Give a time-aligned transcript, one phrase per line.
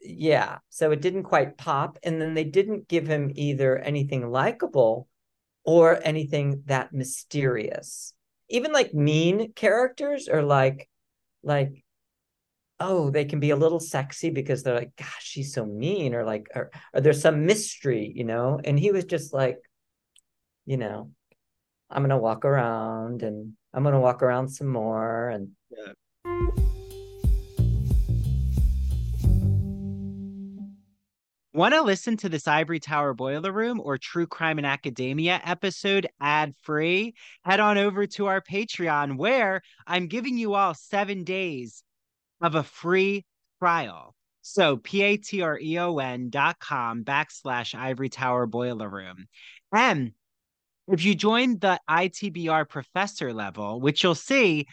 [0.00, 1.98] yeah, so it didn't quite pop.
[2.02, 5.08] And then they didn't give him either anything likable
[5.64, 8.14] or anything that mysterious.
[8.48, 10.88] Even like mean characters are like,
[11.42, 11.84] like,
[12.80, 16.24] oh, they can be a little sexy because they're like, gosh, she's so mean, or
[16.24, 18.60] like, or, or there's some mystery, you know?
[18.62, 19.58] And he was just like,
[20.64, 21.10] you know,
[21.90, 25.92] I'm gonna walk around and I'm gonna walk around some more and yeah.
[31.58, 36.06] Want to listen to this Ivory Tower Boiler Room or True Crime and Academia episode
[36.20, 37.16] ad free?
[37.44, 41.82] Head on over to our Patreon where I'm giving you all seven days
[42.40, 43.24] of a free
[43.58, 44.14] trial.
[44.40, 49.26] So p-a-t-r-e-o-n dot com backslash Ivory Tower Boiler Room.
[49.72, 50.12] And
[50.86, 54.68] if you join the ITBR professor level, which you'll see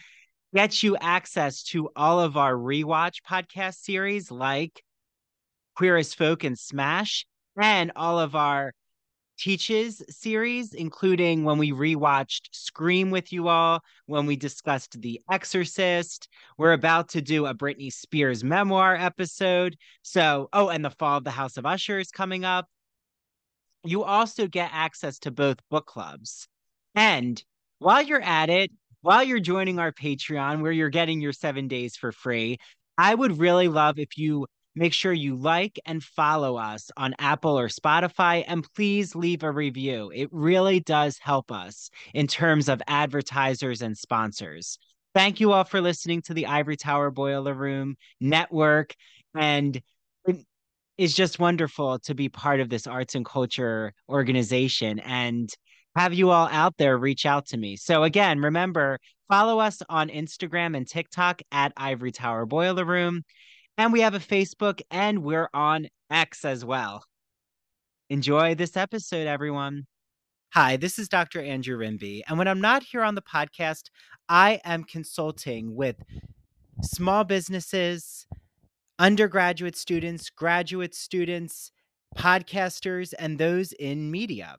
[0.53, 4.83] gets you access to all of our rewatch podcast series like
[5.75, 7.25] Queer as Folk and Smash,
[7.59, 8.73] and all of our
[9.37, 16.29] teaches series, including when we rewatched Scream with you all, when we discussed The Exorcist.
[16.57, 19.75] We're about to do a Britney Spears memoir episode.
[20.01, 22.67] So, oh, and The Fall of the House of Usher is coming up.
[23.83, 26.47] You also get access to both book clubs.
[26.95, 27.43] And
[27.79, 31.95] while you're at it, while you're joining our Patreon, where you're getting your seven days
[31.95, 32.57] for free,
[32.97, 37.57] I would really love if you Make sure you like and follow us on Apple
[37.57, 40.11] or Spotify, and please leave a review.
[40.13, 44.77] It really does help us in terms of advertisers and sponsors.
[45.13, 48.93] Thank you all for listening to the Ivory Tower Boiler Room Network.
[49.33, 49.81] And
[50.27, 50.45] it
[50.97, 55.49] is just wonderful to be part of this arts and culture organization and
[55.95, 57.77] have you all out there reach out to me.
[57.77, 63.23] So, again, remember, follow us on Instagram and TikTok at Ivory Tower Boiler Room.
[63.77, 67.03] And we have a Facebook and we're on X as well.
[68.09, 69.85] Enjoy this episode, everyone.
[70.53, 71.41] Hi, this is Dr.
[71.41, 72.21] Andrew Rimby.
[72.27, 73.89] And when I'm not here on the podcast,
[74.29, 75.97] I am consulting with
[76.81, 78.25] small businesses,
[78.97, 81.71] undergraduate students, graduate students,
[82.17, 84.55] podcasters, and those in media.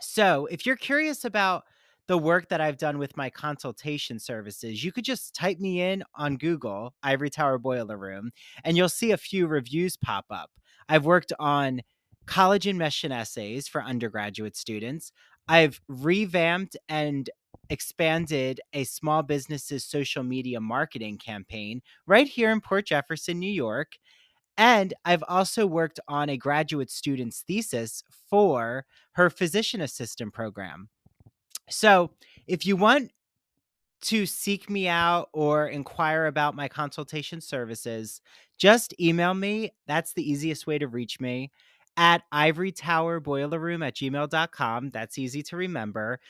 [0.00, 1.64] So if you're curious about
[2.08, 6.02] the work that I've done with my consultation services, you could just type me in
[6.14, 8.30] on Google, Ivory Tower Boiler Room,
[8.64, 10.50] and you'll see a few reviews pop up.
[10.88, 11.82] I've worked on
[12.26, 15.12] college admission essays for undergraduate students.
[15.48, 17.28] I've revamped and
[17.70, 23.92] expanded a small business's social media marketing campaign right here in Port Jefferson, New York.
[24.58, 30.90] And I've also worked on a graduate student's thesis for her physician assistant program.
[31.68, 32.10] So
[32.46, 33.12] if you want
[34.02, 38.20] to seek me out or inquire about my consultation services,
[38.58, 39.72] just email me.
[39.86, 41.50] That's the easiest way to reach me
[41.96, 44.90] at ivorytowerboilerroom at gmail.com.
[44.90, 46.20] That's easy to remember.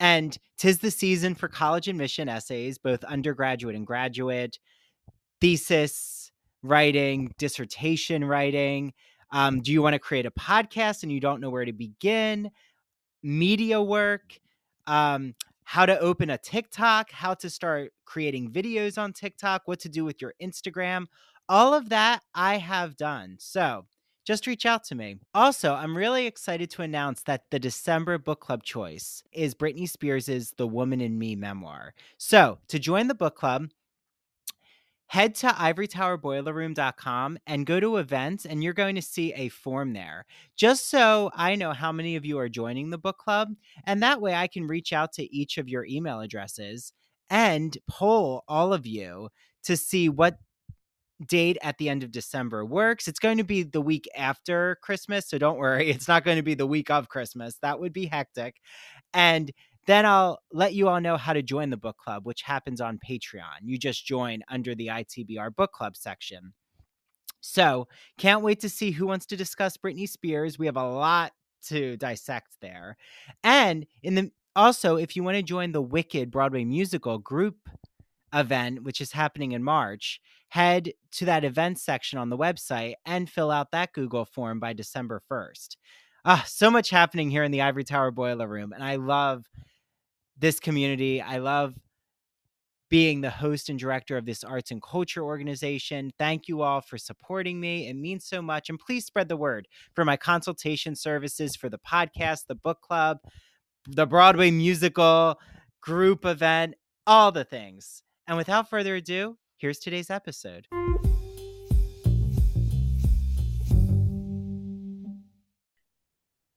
[0.00, 4.58] And tis the season for college admission essays, both undergraduate and graduate,
[5.40, 8.92] thesis writing, dissertation writing.
[9.32, 12.50] Um, do you want to create a podcast and you don't know where to begin?
[13.22, 14.38] Media work
[14.90, 19.88] um, how to open a TikTok, how to start creating videos on TikTok, what to
[19.88, 21.06] do with your Instagram.
[21.48, 23.36] All of that I have done.
[23.38, 23.86] So
[24.26, 25.18] just reach out to me.
[25.32, 30.52] Also, I'm really excited to announce that the December book club choice is Britney Spears'
[30.56, 31.94] The Woman in Me memoir.
[32.18, 33.68] So to join the book club,
[35.10, 40.24] head to ivorytowerboilerroom.com and go to events and you're going to see a form there.
[40.56, 43.48] Just so i know how many of you are joining the book club
[43.84, 46.92] and that way i can reach out to each of your email addresses
[47.28, 49.28] and poll all of you
[49.64, 50.38] to see what
[51.26, 53.08] date at the end of december works.
[53.08, 56.42] It's going to be the week after christmas so don't worry it's not going to
[56.44, 57.58] be the week of christmas.
[57.62, 58.60] That would be hectic.
[59.12, 59.50] And
[59.90, 62.98] then I'll let you all know how to join the book club, which happens on
[62.98, 63.60] Patreon.
[63.62, 66.52] You just join under the ITBR book club section.
[67.40, 70.58] So, can't wait to see who wants to discuss Britney Spears.
[70.58, 71.32] We have a lot
[71.68, 72.96] to dissect there.
[73.42, 77.56] And in the also, if you want to join the Wicked Broadway musical group
[78.34, 83.30] event, which is happening in March, head to that event section on the website and
[83.30, 85.76] fill out that Google form by December 1st.
[86.24, 89.46] Ah, so much happening here in the Ivory Tower Boiler Room, and I love
[90.40, 91.22] this community.
[91.22, 91.74] I love
[92.88, 96.10] being the host and director of this arts and culture organization.
[96.18, 97.88] Thank you all for supporting me.
[97.88, 98.68] It means so much.
[98.68, 103.18] And please spread the word for my consultation services for the podcast, the book club,
[103.86, 105.38] the Broadway musical,
[105.80, 106.74] group event,
[107.06, 108.02] all the things.
[108.26, 110.66] And without further ado, here's today's episode.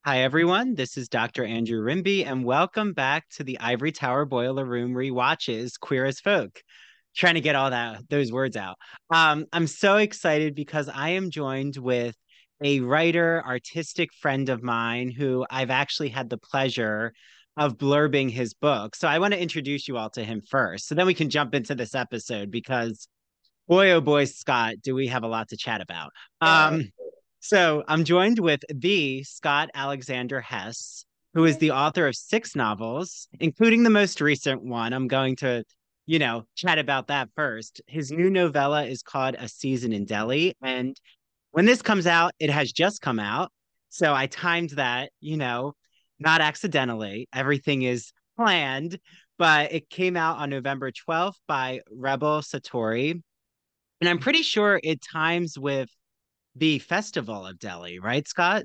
[0.05, 0.75] Hi, everyone.
[0.75, 1.45] This is Dr.
[1.45, 6.61] Andrew Rimby, and welcome back to the Ivory Tower Boiler Room Rewatches Queer as Folk.
[7.15, 8.75] Trying to get all that those words out.
[9.11, 12.17] Um, I'm so excited because I am joined with
[12.61, 17.13] a writer, artistic friend of mine who I've actually had the pleasure
[17.55, 18.97] of blurbing his book.
[18.97, 20.89] So I want to introduce you all to him first.
[20.89, 23.07] So then we can jump into this episode because
[23.69, 26.11] boy, oh boy, Scott, do we have a lot to chat about.
[26.41, 26.89] Um,
[27.43, 31.03] so I'm joined with the Scott Alexander Hess,
[31.33, 34.93] who is the author of six novels, including the most recent one.
[34.93, 35.65] I'm going to,
[36.05, 37.81] you know, chat about that first.
[37.85, 40.55] His new novella is called A Season in Delhi.
[40.61, 40.95] And
[41.51, 43.51] when this comes out, it has just come out.
[43.89, 45.73] So I timed that, you know,
[46.19, 47.27] not accidentally.
[47.35, 48.97] Everything is planned,
[49.37, 53.21] but it came out on November 12th by Rebel Satori.
[53.99, 55.89] And I'm pretty sure it times with
[56.55, 58.63] the festival of Delhi, right, Scott?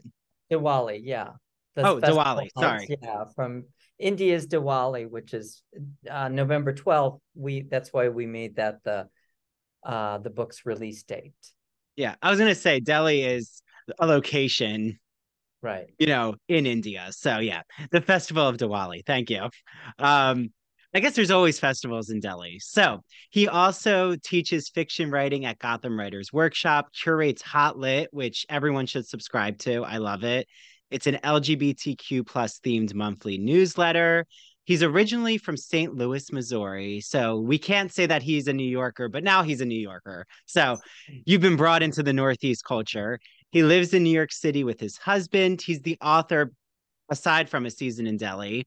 [0.50, 1.31] Diwali, yeah.
[1.75, 2.49] The oh, Diwali.
[2.58, 2.99] Sorry.
[3.02, 3.64] Yeah, from
[3.99, 5.62] India's Diwali, which is
[6.11, 7.20] uh, November 12th.
[7.35, 9.08] We that's why we made that the
[9.85, 11.35] uh the book's release date.
[11.96, 13.62] Yeah, I was gonna say Delhi is
[13.99, 14.99] a location,
[15.62, 15.88] right?
[15.99, 17.08] You know, in India.
[17.11, 19.05] So yeah, the festival of Diwali.
[19.05, 19.49] Thank you.
[19.99, 20.52] Um,
[20.94, 22.58] I guess there's always festivals in Delhi.
[22.61, 28.87] So he also teaches fiction writing at Gotham Writers Workshop, curates Hot Lit, which everyone
[28.87, 29.85] should subscribe to.
[29.85, 30.46] I love it.
[30.90, 34.26] It's an LGBTQ plus themed monthly newsletter.
[34.64, 35.94] He's originally from St.
[35.94, 37.00] Louis, Missouri.
[37.00, 40.26] So we can't say that he's a New Yorker, but now he's a New Yorker.
[40.46, 40.79] So
[41.25, 43.19] you've been brought into the Northeast culture.
[43.50, 45.61] He lives in New York City with his husband.
[45.62, 46.52] He's the author,
[47.11, 48.67] aside from A Season in Delhi,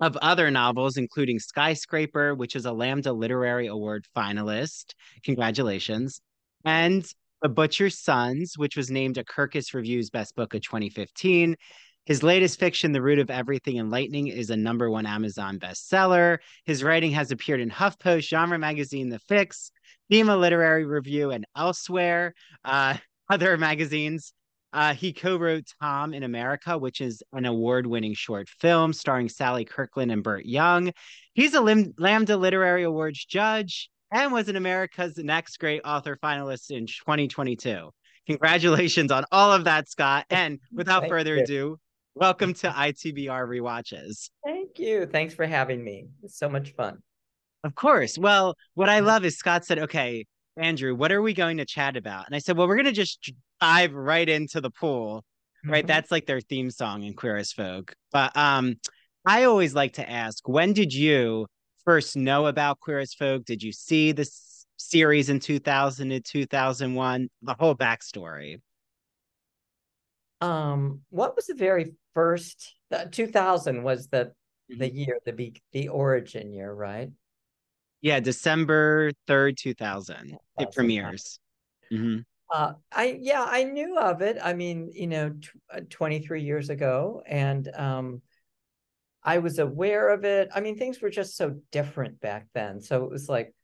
[0.00, 4.94] of other novels, including Skyscraper, which is a Lambda Literary Award finalist.
[5.24, 6.20] Congratulations.
[6.64, 7.06] And
[7.42, 11.56] The Butcher's Sons, which was named a Kirkus Reviews Best Book of 2015.
[12.06, 16.38] His latest fiction, The Root of Everything and Lightning, is a number one Amazon bestseller.
[16.66, 19.70] His writing has appeared in HuffPost, genre magazine The Fix,
[20.10, 22.34] Thema Literary Review, and elsewhere.
[22.64, 22.96] Uh,
[23.30, 24.34] other magazines
[24.74, 30.10] uh, he co-wrote Tom in America, which is an award-winning short film starring Sally Kirkland
[30.10, 30.92] and Burt Young.
[31.32, 36.70] He's a Lim- Lambda Literary Awards judge and was an America's Next Great Author finalist
[36.70, 37.90] in 2022.
[38.26, 40.26] Congratulations on all of that, Scott.
[40.30, 41.42] And without Thank further you.
[41.42, 41.78] ado,
[42.16, 44.30] welcome to ITBR Rewatches.
[44.44, 45.06] Thank you.
[45.06, 46.08] Thanks for having me.
[46.24, 46.98] It's so much fun.
[47.62, 48.18] Of course.
[48.18, 51.96] Well, what I love is Scott said, okay, Andrew, what are we going to chat
[51.96, 52.26] about?
[52.26, 55.24] And I said, well, we're going to just dive right into the pool,
[55.64, 55.82] right?
[55.82, 55.86] Mm-hmm.
[55.86, 57.94] That's like their theme song in Queer as Folk.
[58.12, 58.76] But um,
[59.24, 61.46] I always like to ask, when did you
[61.84, 63.44] first know about Queer as Folk?
[63.44, 64.28] Did you see the
[64.76, 67.28] series in 2000 to 2001?
[67.42, 68.60] The whole backstory.
[70.40, 72.74] Um, what was the very first?
[72.92, 74.32] Uh, 2000 was the
[74.70, 74.78] mm-hmm.
[74.78, 77.10] the year, the be the origin year, right?
[78.02, 80.36] Yeah, December 3rd, 2000.
[80.58, 81.40] It premieres.
[81.90, 82.18] Mm-hmm.
[82.52, 84.38] Uh, I yeah, I knew of it.
[84.42, 85.34] I mean, you know,
[85.72, 88.22] uh, 23 years ago, and um,
[89.22, 90.48] I was aware of it.
[90.54, 92.80] I mean, things were just so different back then.
[92.80, 93.54] So it was like,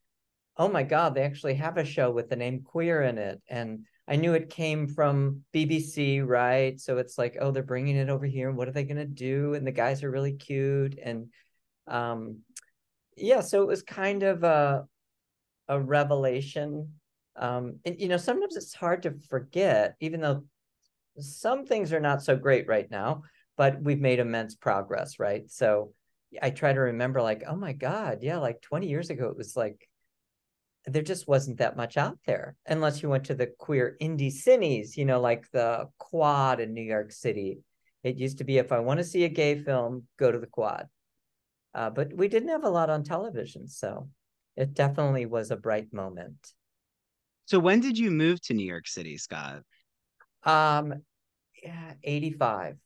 [0.57, 3.85] oh my God, they actually have a show with the name queer in it, and
[4.07, 6.79] I knew it came from BBC, right?
[6.79, 8.51] So it's like, oh, they're bringing it over here.
[8.51, 9.53] What are they gonna do?
[9.53, 11.27] And the guys are really cute, and
[11.87, 12.39] um,
[13.15, 14.85] yeah, so it was kind of a
[15.67, 16.95] a revelation.
[17.41, 20.43] Um, and you know, sometimes it's hard to forget, even though
[21.19, 23.23] some things are not so great right now,
[23.57, 25.49] but we've made immense progress, right?
[25.49, 25.91] So
[26.39, 29.57] I try to remember, like, oh my God, yeah, like 20 years ago, it was
[29.57, 29.89] like
[30.85, 34.95] there just wasn't that much out there unless you went to the queer indie cities,
[34.95, 37.59] you know, like the quad in New York City.
[38.03, 40.47] It used to be if I want to see a gay film, go to the
[40.47, 40.87] quad.
[41.73, 44.09] Uh, but we didn't have a lot on television, so
[44.55, 46.53] it definitely was a bright moment.
[47.51, 49.63] So when did you move to New York City, Scott?
[50.45, 50.93] Um,
[51.61, 52.77] yeah, eighty-five.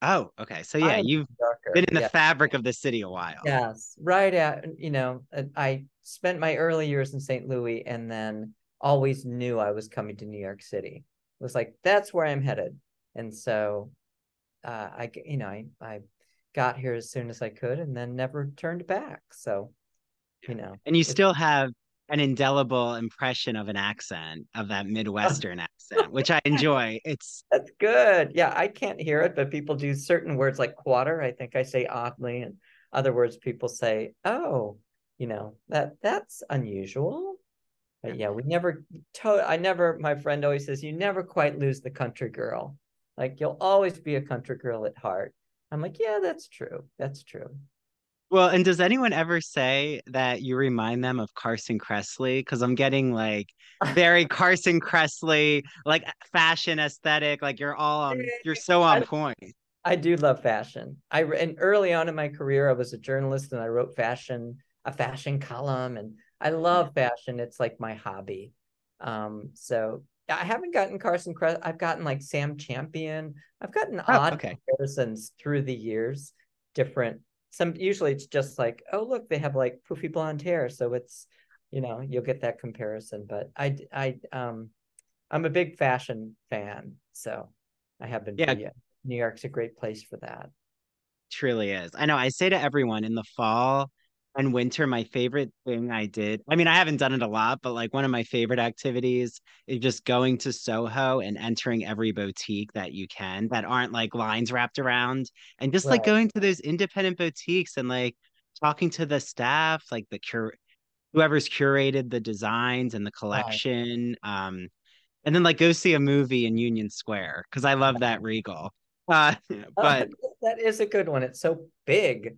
[0.00, 0.62] Oh, okay.
[0.62, 1.26] So yeah, you've
[1.74, 2.08] been in the yeah.
[2.08, 3.42] fabric of the city a while.
[3.44, 7.46] Yes, right at you know, I spent my early years in St.
[7.46, 11.04] Louis, and then always knew I was coming to New York City.
[11.38, 12.74] It was like that's where I'm headed,
[13.14, 13.90] and so
[14.64, 16.00] uh, I, you know, I I
[16.54, 19.20] got here as soon as I could and then never turned back.
[19.32, 19.70] So,
[20.48, 20.76] you know.
[20.86, 21.72] And you still have
[22.12, 27.00] an indelible impression of an accent, of that Midwestern accent, which I enjoy.
[27.04, 28.32] It's That's good.
[28.34, 31.20] Yeah, I can't hear it, but people do certain words like quarter.
[31.22, 32.56] I think I say oddly and
[32.92, 34.76] other words people say, "Oh,
[35.16, 37.36] you know, that that's unusual."
[38.02, 41.80] But yeah, we never to- I never my friend always says you never quite lose
[41.80, 42.76] the country girl.
[43.16, 45.34] Like you'll always be a country girl at heart.
[45.70, 46.84] I'm like, yeah, that's true.
[46.98, 47.48] That's true.
[48.32, 52.38] Well, and does anyone ever say that you remind them of Carson Kressley?
[52.38, 53.50] Because I'm getting like
[53.88, 57.42] very Carson Kressley, like fashion aesthetic.
[57.42, 59.36] Like you're all on, you're so on point.
[59.84, 60.96] I do love fashion.
[61.10, 64.56] I and early on in my career, I was a journalist and I wrote fashion,
[64.86, 67.38] a fashion column, and I love fashion.
[67.38, 68.54] It's like my hobby.
[68.98, 71.58] Um, so I haven't gotten Carson Kressley.
[71.60, 73.34] I've gotten like Sam Champion.
[73.60, 74.56] I've gotten oh, odd okay.
[74.66, 76.32] comparisons through the years,
[76.74, 77.20] different
[77.52, 80.68] some usually it's just like oh look they have like poofy blonde hair.
[80.68, 81.28] So it's
[81.72, 84.68] you know you'll get that comparison but i i um
[85.30, 87.48] i'm a big fashion fan so
[88.00, 88.54] i have been yeah.
[89.04, 90.50] new york's a great place for that.
[91.32, 91.90] Truly is.
[91.94, 93.90] I know i say to everyone in the fall
[94.36, 97.60] and winter, my favorite thing I did, I mean, I haven't done it a lot,
[97.62, 102.12] but like one of my favorite activities is just going to Soho and entering every
[102.12, 105.92] boutique that you can that aren't like lines wrapped around and just right.
[105.92, 108.16] like going to those independent boutiques and like
[108.62, 110.54] talking to the staff, like the cure,
[111.12, 114.16] whoever's curated the designs and the collection.
[114.24, 114.46] Right.
[114.46, 114.68] Um,
[115.24, 118.72] and then like go see a movie in Union Square because I love that Regal.
[119.08, 119.34] Uh,
[119.76, 121.22] but oh, that is a good one.
[121.22, 122.36] It's so big.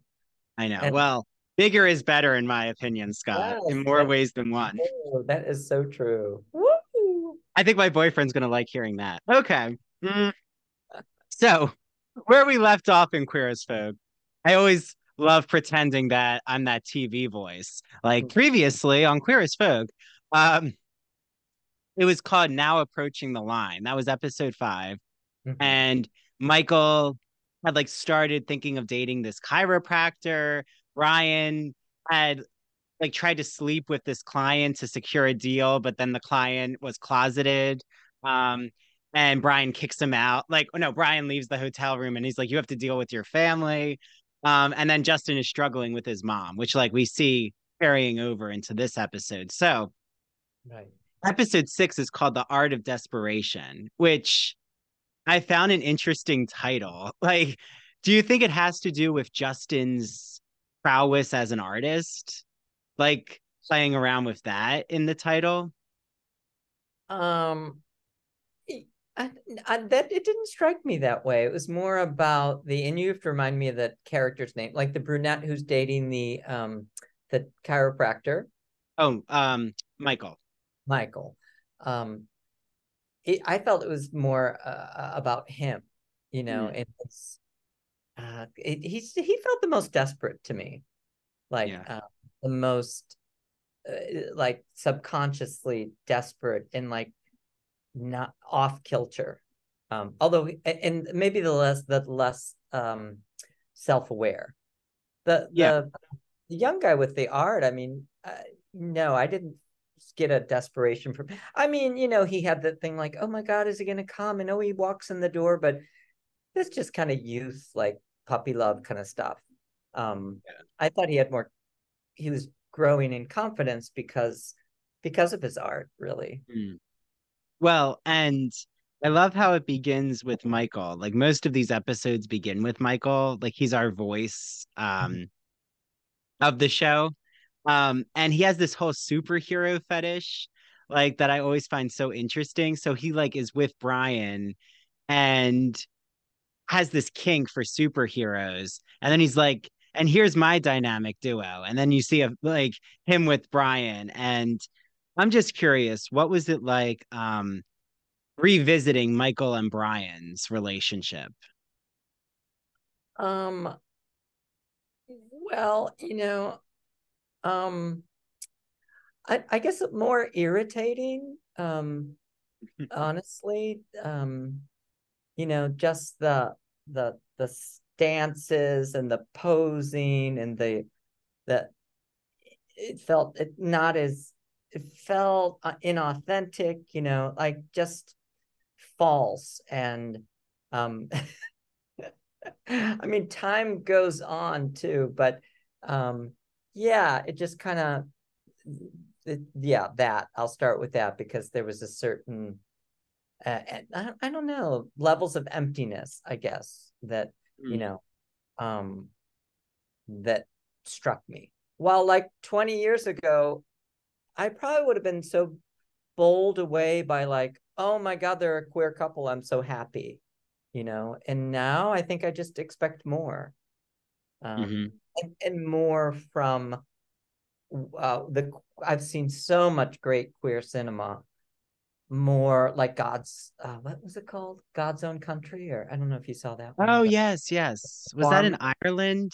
[0.59, 0.81] I know.
[0.83, 4.77] And- well, bigger is better in my opinion scott yes, in more ways than one
[4.77, 5.25] true.
[5.27, 7.39] that is so true Woo!
[7.57, 10.33] i think my boyfriend's gonna like hearing that okay mm.
[11.29, 11.71] so
[12.27, 13.97] where we left off in queer as folk
[14.45, 18.33] i always love pretending that i'm that tv voice like mm.
[18.33, 19.89] previously on queer as folk
[20.33, 20.73] um
[21.97, 24.99] it was called now approaching the line that was episode 5
[25.47, 25.63] mm-hmm.
[25.63, 26.09] and
[26.41, 27.17] michael
[27.65, 31.75] had like started thinking of dating this chiropractor Brian
[32.11, 32.43] had
[33.01, 36.79] like tried to sleep with this client to secure a deal, but then the client
[36.81, 37.83] was closeted.
[38.23, 38.71] Um,
[39.13, 40.45] and Brian kicks him out.
[40.49, 43.13] Like, no, Brian leaves the hotel room and he's like, you have to deal with
[43.13, 43.99] your family.
[44.43, 48.51] Um, and then Justin is struggling with his mom, which like we see carrying over
[48.51, 49.53] into this episode.
[49.53, 49.93] So
[50.71, 50.89] right.
[51.25, 54.57] episode six is called The Art of Desperation, which
[55.27, 57.13] I found an interesting title.
[57.23, 57.59] Like,
[58.03, 60.34] do you think it has to do with Justin's
[60.85, 62.45] prowess as an artist
[62.99, 65.73] like playing around with that in the title
[67.09, 67.79] um
[69.17, 69.31] I,
[69.67, 71.45] I, that it didn't strike me that way.
[71.45, 74.73] It was more about the, and you have to remind me of the character's name,
[74.75, 76.89] like the brunette who's dating the um
[77.31, 78.45] the chiropractor.
[78.99, 80.39] Oh, um, Michael.
[80.87, 81.37] Michael.
[81.81, 82.25] Um,
[83.25, 85.83] it, I felt it was more uh, about him,
[86.31, 86.79] you know, mm.
[86.79, 87.39] and it's
[88.17, 90.83] uh, it, he's he felt the most desperate to me,
[91.51, 91.83] like yeah.
[91.87, 92.01] uh,
[92.43, 93.17] the most
[93.89, 97.13] uh, like subconsciously desperate and like
[97.95, 99.41] not off kilter.
[99.91, 103.19] Um, although and maybe the less the less um
[103.75, 104.55] self aware.
[105.25, 105.83] The yeah.
[106.49, 107.65] the young guy with the art.
[107.65, 108.31] I mean, uh,
[108.73, 109.57] no, I didn't
[110.17, 111.29] get a desperation from.
[111.55, 113.97] I mean, you know, he had that thing like, oh my god, is he going
[113.99, 114.41] to come?
[114.41, 115.79] And oh, he walks in the door, but
[116.55, 119.39] that's just kind of youth, like puppy love kind of stuff.
[119.95, 120.53] Um, yeah.
[120.79, 121.51] I thought he had more.
[122.15, 124.55] He was growing in confidence because
[125.03, 126.43] because of his art, really.
[126.55, 126.79] Mm.
[127.61, 128.53] Well, and
[129.05, 130.97] I love how it begins with Michael.
[130.97, 133.39] Like most of these episodes begin with Michael.
[133.41, 135.25] Like he's our voice um, mm-hmm.
[136.41, 137.11] of the show.
[137.67, 140.49] Um, and he has this whole superhero fetish,
[140.89, 142.77] like that I always find so interesting.
[142.77, 144.55] So he like is with Brian
[145.09, 145.77] and
[146.69, 151.63] has this kink for superheroes and then he's like and here's my dynamic duo.
[151.65, 152.75] And then you see a like
[153.07, 154.61] him with brian and
[155.17, 157.63] i'm just curious what was it like um
[158.37, 161.33] revisiting michael and brian's relationship?
[163.17, 163.77] Um
[165.09, 166.59] well you know
[167.45, 168.03] um
[169.29, 172.17] i i guess more irritating um
[172.91, 174.61] honestly um
[175.37, 176.55] you know just the
[176.91, 180.85] the the stances and the posing and the
[181.47, 181.69] the
[182.77, 184.33] it felt it not as
[184.73, 188.15] it felt uh, inauthentic you know like just
[188.99, 190.19] false and
[190.73, 191.09] um
[192.69, 195.41] i mean time goes on too but
[195.87, 196.33] um
[196.75, 198.05] yeah it just kind of
[199.61, 202.59] yeah that i'll start with that because there was a certain
[203.45, 203.61] uh,
[203.95, 207.29] I, I don't know levels of emptiness i guess that
[207.65, 207.73] mm.
[207.73, 208.03] you know
[208.59, 209.09] um
[210.09, 210.45] that
[210.85, 213.65] struck me while like 20 years ago
[214.37, 215.57] i probably would have been so
[216.17, 220.21] bowled away by like oh my god they're a queer couple i'm so happy
[220.75, 223.55] you know, and now I think I just expect more.
[224.43, 224.85] Um, mm-hmm.
[225.23, 226.75] and, and more from
[227.99, 228.51] uh, the
[228.85, 231.21] I've seen so much great queer cinema
[232.11, 234.61] more like God's uh, what was it called?
[234.75, 236.77] God's Own Country, or I don't know if you saw that.
[236.77, 238.09] One, oh yes, yes.
[238.15, 239.33] Was that in Ireland?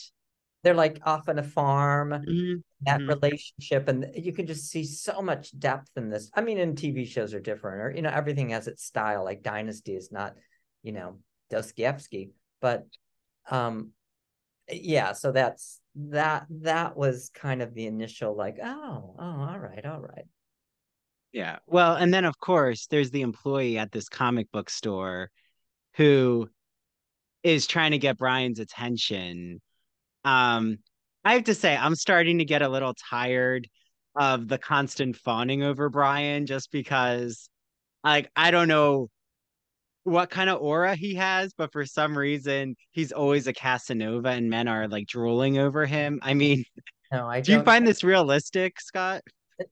[0.62, 2.11] They're like off on a farm.
[2.11, 2.55] Mm-hmm.
[2.83, 3.09] That mm-hmm.
[3.09, 6.31] relationship, and you can just see so much depth in this.
[6.35, 9.25] I mean, in TV shows are different, or you know, everything has its style.
[9.25, 10.35] Like Dynasty is not,
[10.83, 11.19] you know,
[11.50, 12.87] Dostoevsky, but
[13.50, 13.91] um,
[14.71, 15.12] yeah.
[15.12, 16.47] So that's that.
[16.62, 20.27] That was kind of the initial like, oh, oh, all right, all right.
[21.32, 21.58] Yeah.
[21.66, 25.30] Well, and then of course there's the employee at this comic book store
[25.94, 26.49] who
[27.42, 29.60] is trying to get Brian's attention.
[30.25, 30.78] Um,
[31.25, 33.68] I have to say, I'm starting to get a little tired
[34.16, 37.49] of the constant fawning over Brian just because
[38.02, 39.08] like I don't know
[40.04, 44.50] what kind of aura he has, but for some reason he's always a Casanova and
[44.50, 46.18] men are like drooling over him.
[46.22, 46.64] I mean,
[47.12, 49.22] no, I do you find this realistic, Scott?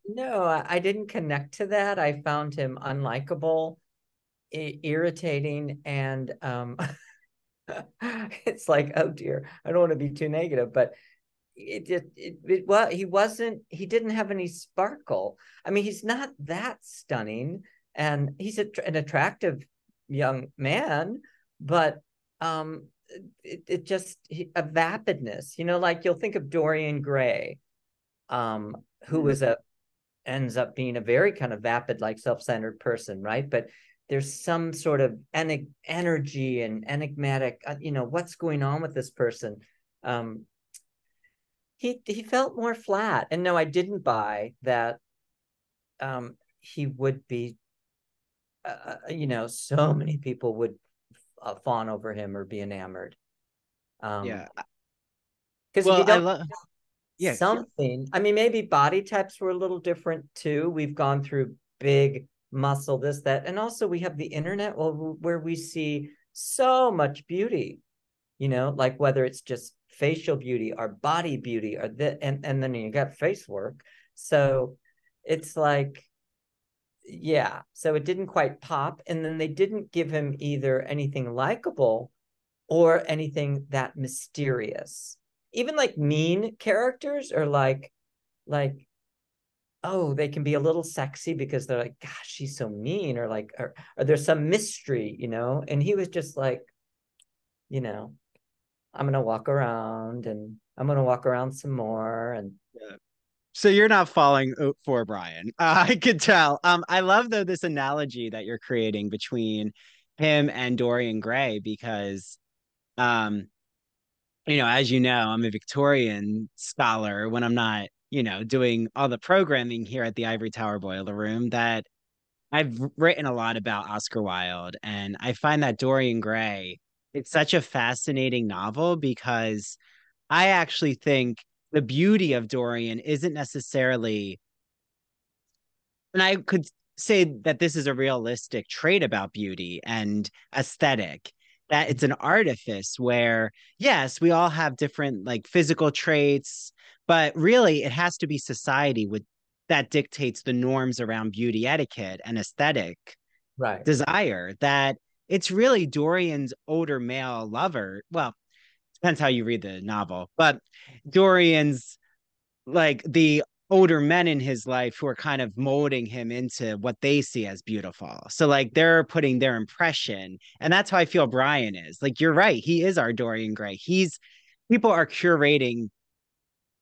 [0.07, 1.99] No, I didn't connect to that.
[1.99, 3.79] I found him unlikable,
[4.53, 6.77] irritating, and um,
[8.47, 10.93] it's like, oh dear, I don't want to be too negative, but
[11.57, 13.63] it just it, it, well, he wasn't.
[13.69, 15.39] He didn't have any sparkle.
[15.65, 17.65] I mean, he's not that stunning,
[17.95, 19.65] and he's a, an attractive
[20.09, 21.23] young man,
[21.61, 21.99] but
[22.41, 22.87] um,
[23.43, 25.59] it, it just a vapidness.
[25.59, 27.59] You know, like you'll think of Dorian Gray,
[28.29, 28.77] um,
[29.09, 29.57] who was a
[30.29, 33.49] ends up being a very kind of vapid, like self-centered person, right?
[33.49, 33.67] But
[34.09, 38.95] there's some sort of en- energy and enigmatic, uh, you know, what's going on with
[38.95, 39.57] this person.
[40.05, 40.45] Um,
[41.77, 44.99] he he felt more flat, and no, I didn't buy that.
[46.01, 47.57] Um, he would be,
[48.65, 50.75] uh, uh you know, so many people would
[51.41, 53.17] uh, fawn over him or be enamored.
[54.01, 54.49] Um, yeah,
[55.73, 56.49] because well, we don't.
[57.19, 58.07] Yeah, something.
[58.13, 60.71] I mean, maybe body types were a little different too.
[60.71, 65.39] We've gone through big muscle, this, that, and also we have the internet well, where
[65.39, 67.81] we see so much beauty,
[68.39, 72.63] you know, like whether it's just facial beauty or body beauty or the and, and
[72.63, 73.83] then you got face work.
[74.15, 74.77] So
[75.25, 76.03] it's like,
[77.05, 77.63] yeah.
[77.73, 79.03] So it didn't quite pop.
[79.07, 82.13] And then they didn't give him either anything likable
[82.69, 85.18] or anything that mysterious
[85.53, 87.93] even like mean characters are like
[88.47, 88.87] like
[89.85, 93.29] oh they can be a little sexy because they're like gosh she's so mean or
[93.29, 95.63] like or, or there's some mystery you know?
[95.67, 96.61] And he was just like
[97.69, 98.15] you know
[98.95, 102.97] i'm gonna walk around and i'm gonna walk around some more and yeah.
[103.53, 105.51] so you're not falling for brian.
[105.59, 106.59] Uh, i could tell.
[106.65, 109.73] Um i love though this analogy that you're creating between
[110.17, 112.39] him and dorian gray because
[112.97, 113.49] um
[114.49, 118.89] you know, as you know, I'm a Victorian scholar when I'm not, you know, doing
[118.97, 121.85] all the programming here at the Ivory Tower Boiler Room that
[122.51, 124.77] I've written a lot about Oscar Wilde.
[124.83, 126.81] And I find that Dorian Gray,
[127.13, 129.77] it's such a fascinating novel because
[130.31, 134.41] I actually think the beauty of Dorian isn't necessarily,
[136.15, 141.33] and I could say that this is a realistic trait about beauty and aesthetic
[141.71, 146.73] that it's an artifice where yes we all have different like physical traits
[147.07, 149.25] but really it has to be society with
[149.69, 152.99] that dictates the norms around beauty etiquette and aesthetic
[153.59, 153.85] right.
[153.85, 154.97] desire that
[155.29, 158.35] it's really dorian's older male lover well
[158.95, 160.59] depends how you read the novel but
[161.09, 161.99] dorian's
[162.67, 166.97] like the older men in his life who are kind of molding him into what
[167.03, 168.19] they see as beautiful.
[168.31, 171.99] So like they're putting their impression, and that's how I feel Brian is.
[172.01, 173.75] Like you're right, he is our Dorian Gray.
[173.75, 174.19] He's
[174.71, 175.89] people are curating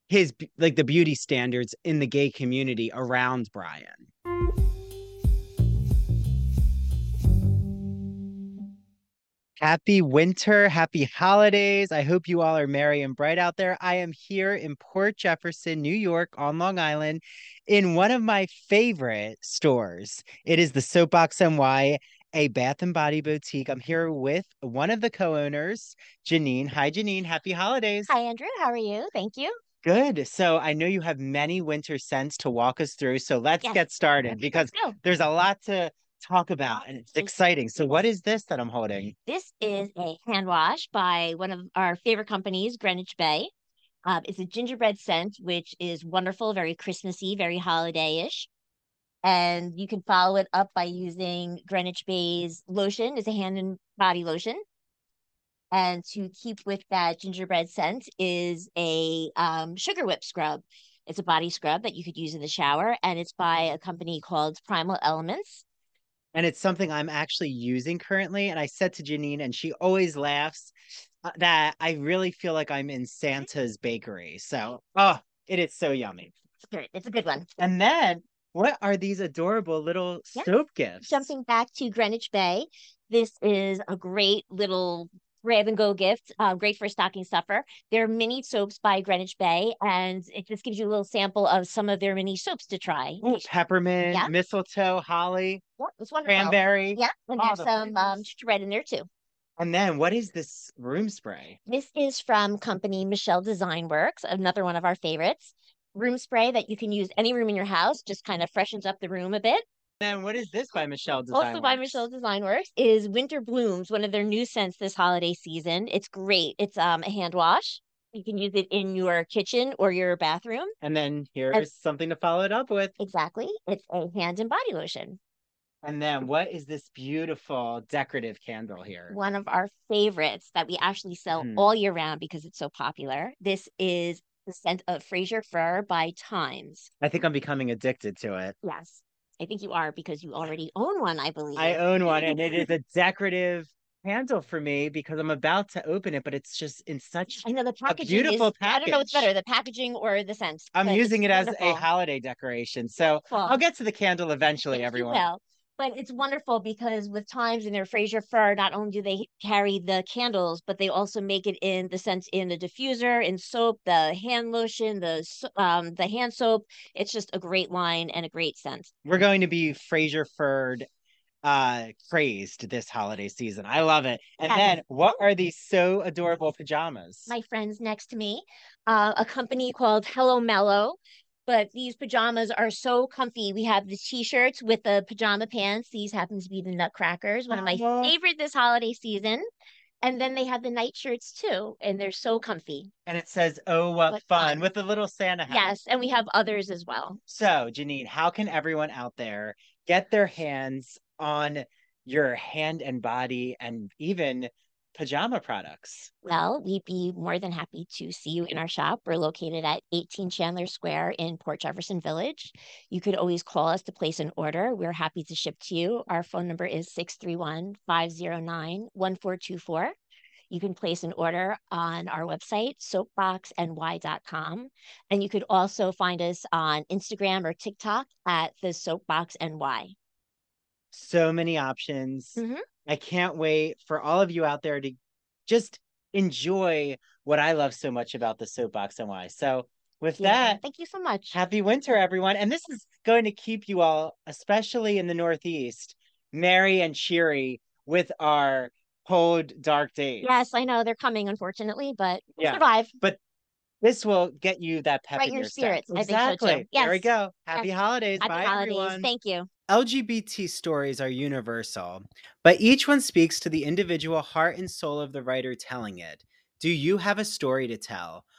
[0.08, 3.86] his like the beauty standards in the gay community around Brian.
[9.60, 11.90] Happy winter, happy holidays.
[11.90, 13.78] I hope you all are merry and bright out there.
[13.80, 17.22] I am here in Port Jefferson, New York, on Long Island,
[17.66, 20.22] in one of my favorite stores.
[20.44, 21.96] It is the Soapbox NY,
[22.34, 23.70] a bath and body boutique.
[23.70, 26.68] I'm here with one of the co owners, Janine.
[26.68, 27.24] Hi, Janine.
[27.24, 28.06] Happy holidays.
[28.10, 28.48] Hi, Andrew.
[28.58, 29.08] How are you?
[29.14, 29.50] Thank you.
[29.84, 30.28] Good.
[30.28, 33.20] So I know you have many winter scents to walk us through.
[33.20, 33.72] So let's yes.
[33.72, 34.70] get started because
[35.02, 35.90] there's a lot to
[36.28, 37.68] talk about and it's exciting.
[37.68, 39.14] So what is this that I'm holding?
[39.26, 43.48] This is a hand wash by one of our favorite companies, Greenwich Bay.
[44.04, 48.48] Uh, it's a gingerbread scent, which is wonderful, very Christmassy, very holiday-ish.
[49.24, 53.18] And you can follow it up by using Greenwich Bay's lotion.
[53.18, 54.54] It's a hand and body lotion.
[55.72, 60.60] And to keep with that gingerbread scent is a um, sugar whip scrub.
[61.08, 63.78] It's a body scrub that you could use in the shower, and it's by a
[63.78, 65.64] company called Primal Elements.
[66.36, 68.50] And it's something I'm actually using currently.
[68.50, 70.70] And I said to Janine, and she always laughs
[71.24, 74.36] uh, that I really feel like I'm in Santa's bakery.
[74.36, 75.18] So, oh,
[75.48, 76.34] it is so yummy.
[76.70, 77.46] It's a good one.
[77.58, 78.22] And then
[78.52, 80.42] what are these adorable little Yeah.
[80.44, 81.08] soap gifts?
[81.08, 82.66] Jumping back to Greenwich Bay,
[83.08, 85.08] this is a great little
[85.46, 87.64] grab and go gift, uh, great for a stocking stuffer.
[87.92, 91.46] There are mini soaps by Greenwich Bay, and it just gives you a little sample
[91.46, 93.18] of some of their mini soaps to try.
[93.24, 94.26] Ooh, peppermint, Yeah.
[94.26, 96.34] mistletoe, holly, Yeah, it's wonderful.
[96.34, 96.96] cranberry.
[96.98, 99.04] Yeah, and all there's the some um, gingerbread in there too.
[99.58, 101.60] And then what is this room spray?
[101.64, 105.54] This is from company Michel Design Works, another one of our favorites.
[105.94, 108.84] Room spray that you can use any room in your house, just kind of freshens
[108.84, 109.62] up the room a bit.
[109.98, 111.80] Then what is this by Michel Design also by Works?
[111.94, 115.88] Michel Design Works is Winter Blooms, one of their new scents this holiday season.
[115.90, 116.54] It's great.
[116.58, 117.80] It's um a hand wash.
[118.12, 120.66] You can use it in your kitchen or your bathroom.
[120.82, 122.90] And then here's something to follow it up with.
[123.00, 123.48] Exactly.
[123.66, 125.18] It's a hand and body lotion.
[125.82, 129.10] And then what is this beautiful decorative candle here?
[129.14, 131.54] One of our favorites that we actually sell Mhm.
[131.56, 133.32] all year round because it's so popular.
[133.40, 136.90] This is the scent of Fraser Fir by Thymes.
[137.00, 138.56] I think I'm becoming addicted to it.
[138.62, 139.02] Yes.
[139.40, 141.58] I think you are because you already own one, I believe.
[141.58, 143.68] I own one and it is a decorative
[144.04, 147.52] candle for me because I'm about to open it, but it's just in such I
[147.52, 150.62] know the packaging beautiful is, I don't know what's better, the packaging or the scent.
[150.74, 152.88] I'm using it as a holiday decoration.
[152.88, 153.20] So.
[153.30, 155.14] I'll get to the candle eventually, everyone.
[155.14, 155.40] will.
[155.78, 159.78] But it's wonderful because with Thymes and their Fraser Fir, not only do they carry
[159.78, 163.80] the candles, but they also make it in the scent in the diffuser, in soap,
[163.84, 165.22] the hand lotion, the
[165.56, 166.66] um the hand soap.
[166.94, 168.88] It's just a great line and a great scent.
[169.04, 170.86] We're going to be Fraser Ferd
[171.44, 173.66] uh crazed this holiday season.
[173.66, 174.20] I love it.
[174.38, 174.58] And Yes.
[174.58, 177.22] then what are these so adorable pajamas?
[177.28, 178.42] My friends next to me,
[178.86, 180.94] uh, a company called Hello Mello.
[181.46, 183.52] But these pajamas are so comfy.
[183.52, 185.88] We have the t-shirts with the pajama pants.
[185.90, 188.02] These happen to be the Nutcrackers, one of my uh-huh.
[188.02, 189.42] favorite this holiday season.
[190.02, 192.92] And then they have the nightshirts too, and they're so comfy.
[193.06, 194.60] and it says, "Oh, what, What fun!" fun.
[194.60, 195.54] with the little Santa hat.
[195.54, 197.18] Yes, and we have others as well.
[197.24, 199.56] So, Janine, how can everyone out there
[199.86, 201.64] get their hands on
[202.04, 204.50] your hand and body and even
[204.96, 206.10] pajama products?
[206.22, 209.00] Well, we'd be more than happy to see you in our shop.
[209.04, 212.52] We're located at 18 Chandler Square in Port Jefferson Village.
[212.90, 214.74] You could always call us to place an order.
[214.74, 216.02] We're happy to ship to you.
[216.08, 219.92] Our phone number is 631 509 1424.
[220.48, 224.68] You can place an order on our website, soapboxny.com.
[225.10, 229.88] And you could also find us on Instagram or TikTok at the Soapbox NY.
[230.90, 232.32] So many options.
[232.36, 232.60] Mhm.
[232.86, 234.92] I can't wait for all of you out there to
[235.46, 235.78] just
[236.12, 239.26] enjoy what I love so much about the Soapbox and why.
[239.28, 239.68] So,
[240.00, 241.32] with Yeah, that, thank you so much.
[241.32, 242.36] Happy winter, everyone.
[242.36, 245.96] And this is going to keep you all, especially in the Northeast,
[246.32, 248.70] merry and cheery with our
[249.08, 250.24] cold, dark days.
[250.28, 252.52] Yes, I know they're coming, unfortunately, but we'll Yeah.
[252.54, 252.90] survive.
[253.00, 253.18] But
[253.80, 255.84] this will get you that pep Right in your your step.
[255.84, 255.90] spirits.
[255.90, 256.62] I think so, Exactly.
[256.62, 256.68] too.
[256.72, 257.30] There we go.
[257.46, 257.78] Happy Yes.
[257.78, 258.18] holidays.
[258.20, 258.70] Happy Bye, holidays.
[258.72, 259.02] everyone.
[259.02, 259.48] Thank you.
[259.68, 262.02] LGBT stories are universal,
[262.44, 266.22] but each one speaks to the individual heart and soul of the writer telling it.
[266.60, 268.24] Do you have a story to tell?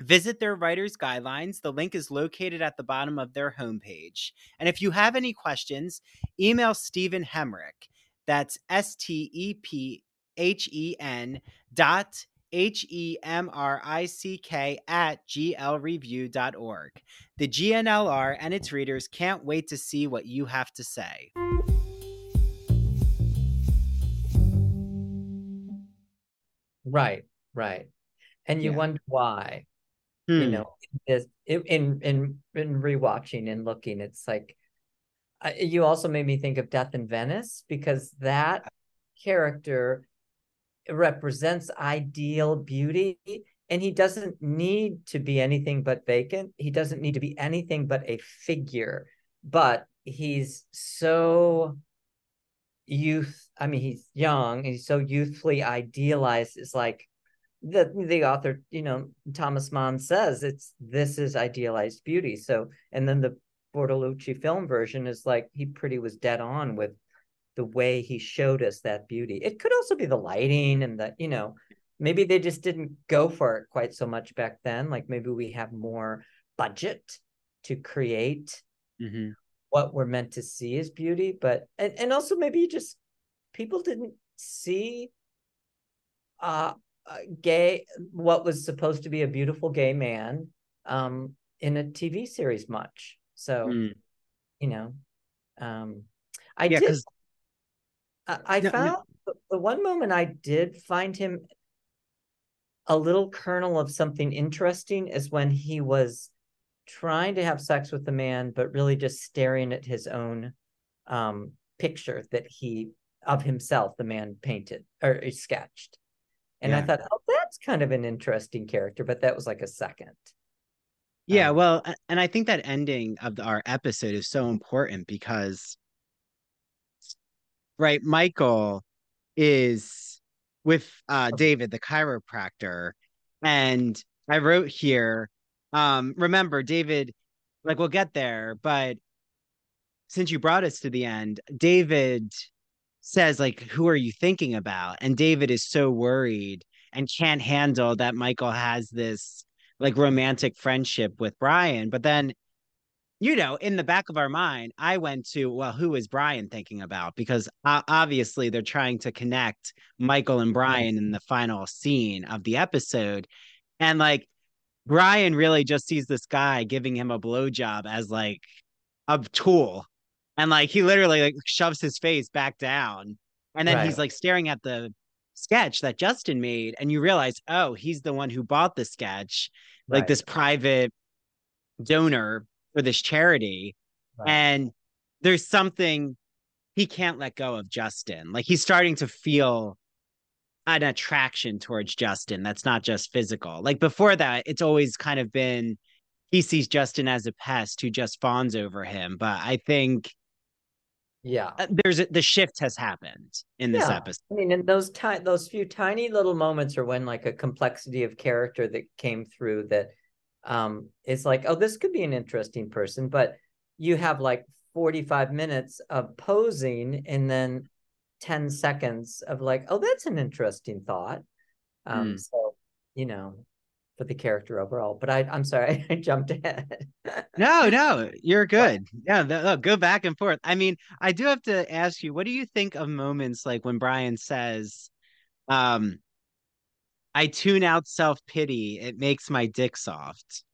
[0.00, 1.60] visit their writer's guidelines.
[1.60, 4.32] The link is located at the bottom of their homepage.
[4.58, 6.00] And if you have any questions,
[6.38, 7.88] email Stephen Hemrick.
[8.26, 10.02] That's S T E P
[10.36, 11.40] H E N
[11.72, 16.90] dot H E M R I C K at glreview.org.
[17.38, 21.32] The G&LR and its readers can't wait to see what you have to say.
[26.84, 27.88] Right, right.
[28.46, 28.76] And you Yeah.
[28.76, 29.66] wonder why.
[30.26, 30.40] Hmm.
[30.40, 30.66] you know
[31.46, 34.56] in in in in rewatching and looking it's like
[35.58, 38.70] you also made me think of death in venice because that
[39.22, 40.02] character
[40.88, 43.18] represents ideal beauty
[43.68, 47.86] and he doesn't need to be anything but vacant he doesn't need to be anything
[47.86, 49.06] but a figure
[49.44, 51.76] but he's so
[52.86, 57.08] youth i mean he's young and he's so youthfully idealized it's like
[57.68, 62.36] the the author you know thomas mann says it's this is idealized beauty.
[62.36, 63.36] So and then the
[63.74, 66.92] Bertolucci film version is like he pretty was dead on with
[67.56, 69.40] the way he showed us that beauty.
[69.42, 71.56] It could also be the lighting and the you know
[71.98, 74.88] maybe they just didn't go for it quite so much back then.
[74.88, 76.24] Like maybe we have more
[76.56, 77.02] budget
[77.64, 78.62] to create
[79.02, 79.30] mm-hmm.
[79.70, 81.36] what we're meant to see as beauty.
[81.38, 82.96] But and, and also maybe just
[83.52, 85.10] people didn't see
[86.40, 86.74] uh
[87.40, 90.48] gay what was supposed to be a beautiful gay man
[90.86, 93.92] um in a tv series much so mm.
[94.60, 94.94] you know
[95.60, 96.02] um
[96.56, 96.98] i yeah, did
[98.26, 99.32] i, I no, found no.
[99.50, 101.46] the one moment i did find him
[102.86, 106.30] a little kernel of something interesting is when he was
[106.86, 110.52] trying to have sex with the man, but really just staring at his own
[111.06, 112.90] um, picture that he
[113.26, 115.98] of himself, the man painted or sketched.
[116.62, 116.78] And yeah.
[116.78, 120.12] I thought, oh, that's kind of an interesting character, but that was like a second.
[121.26, 125.06] Yeah, um, well, and I think that ending of the, our episode is so important
[125.06, 125.76] because,
[127.78, 128.84] right, Michael
[129.36, 130.20] is
[130.64, 132.92] with uh, David, the chiropractor.
[133.42, 135.28] And I wrote here,
[135.72, 137.12] um, remember, David,
[137.64, 138.96] like we'll get there, but
[140.08, 142.32] since you brought us to the end, David
[143.06, 144.98] says, like, who are you thinking about?
[145.00, 149.44] And David is so worried and can't handle that Michael has this
[149.78, 151.88] like romantic friendship with Brian.
[151.88, 152.32] But then
[153.18, 156.48] you know, in the back of our mind, I went to, well, who is Brian
[156.50, 157.14] thinking about?
[157.16, 162.44] Because uh, obviously they're trying to connect Michael and Brian in the final scene of
[162.44, 163.26] the episode.
[163.80, 164.26] And like,
[164.86, 168.42] Brian really just sees this guy giving him a blowjob as like
[169.08, 169.86] a tool.
[170.36, 173.18] And like, he literally like shoves his face back down.
[173.54, 173.86] And then right.
[173.86, 174.92] he's like staring at the
[175.34, 176.74] sketch that Justin made.
[176.78, 179.50] And you realize, oh, he's the one who bought the sketch,
[179.88, 179.98] right.
[179.98, 180.92] like this private
[181.82, 182.44] donor
[182.74, 183.74] for this charity
[184.18, 184.28] right.
[184.28, 184.70] and
[185.22, 186.16] there's something
[186.74, 188.32] he can't let go of Justin.
[188.32, 189.78] Like he's starting to feel
[190.66, 193.62] an attraction towards Justin that's not just physical.
[193.62, 195.78] Like before that, it's always kind of been
[196.30, 199.16] he sees Justin as a pest who just fawns over him.
[199.18, 200.12] But I think
[201.26, 203.96] yeah uh, there's a, the shift has happened in this yeah.
[203.96, 207.32] episode i mean in those ti- those few tiny little moments are when like a
[207.32, 209.90] complexity of character that came through that
[210.46, 213.36] um, it's like, oh, this could be an interesting person, but
[213.78, 217.68] you have like 45 minutes of posing and then
[218.20, 221.22] 10 seconds of like, oh, that's an interesting thought.
[221.84, 222.20] Um, mm.
[222.20, 222.54] So,
[222.94, 223.44] you know,
[223.96, 224.96] for the character overall.
[225.00, 226.86] But I, I'm sorry, I jumped ahead.
[227.36, 228.86] no, no, you're good.
[229.06, 230.38] Yeah, no, go back and forth.
[230.44, 233.64] I mean, I do have to ask you, what do you think of moments like
[233.64, 234.90] when Brian says,
[235.48, 235.98] um,
[237.16, 238.78] I tune out self pity.
[238.78, 240.44] It makes my dick soft.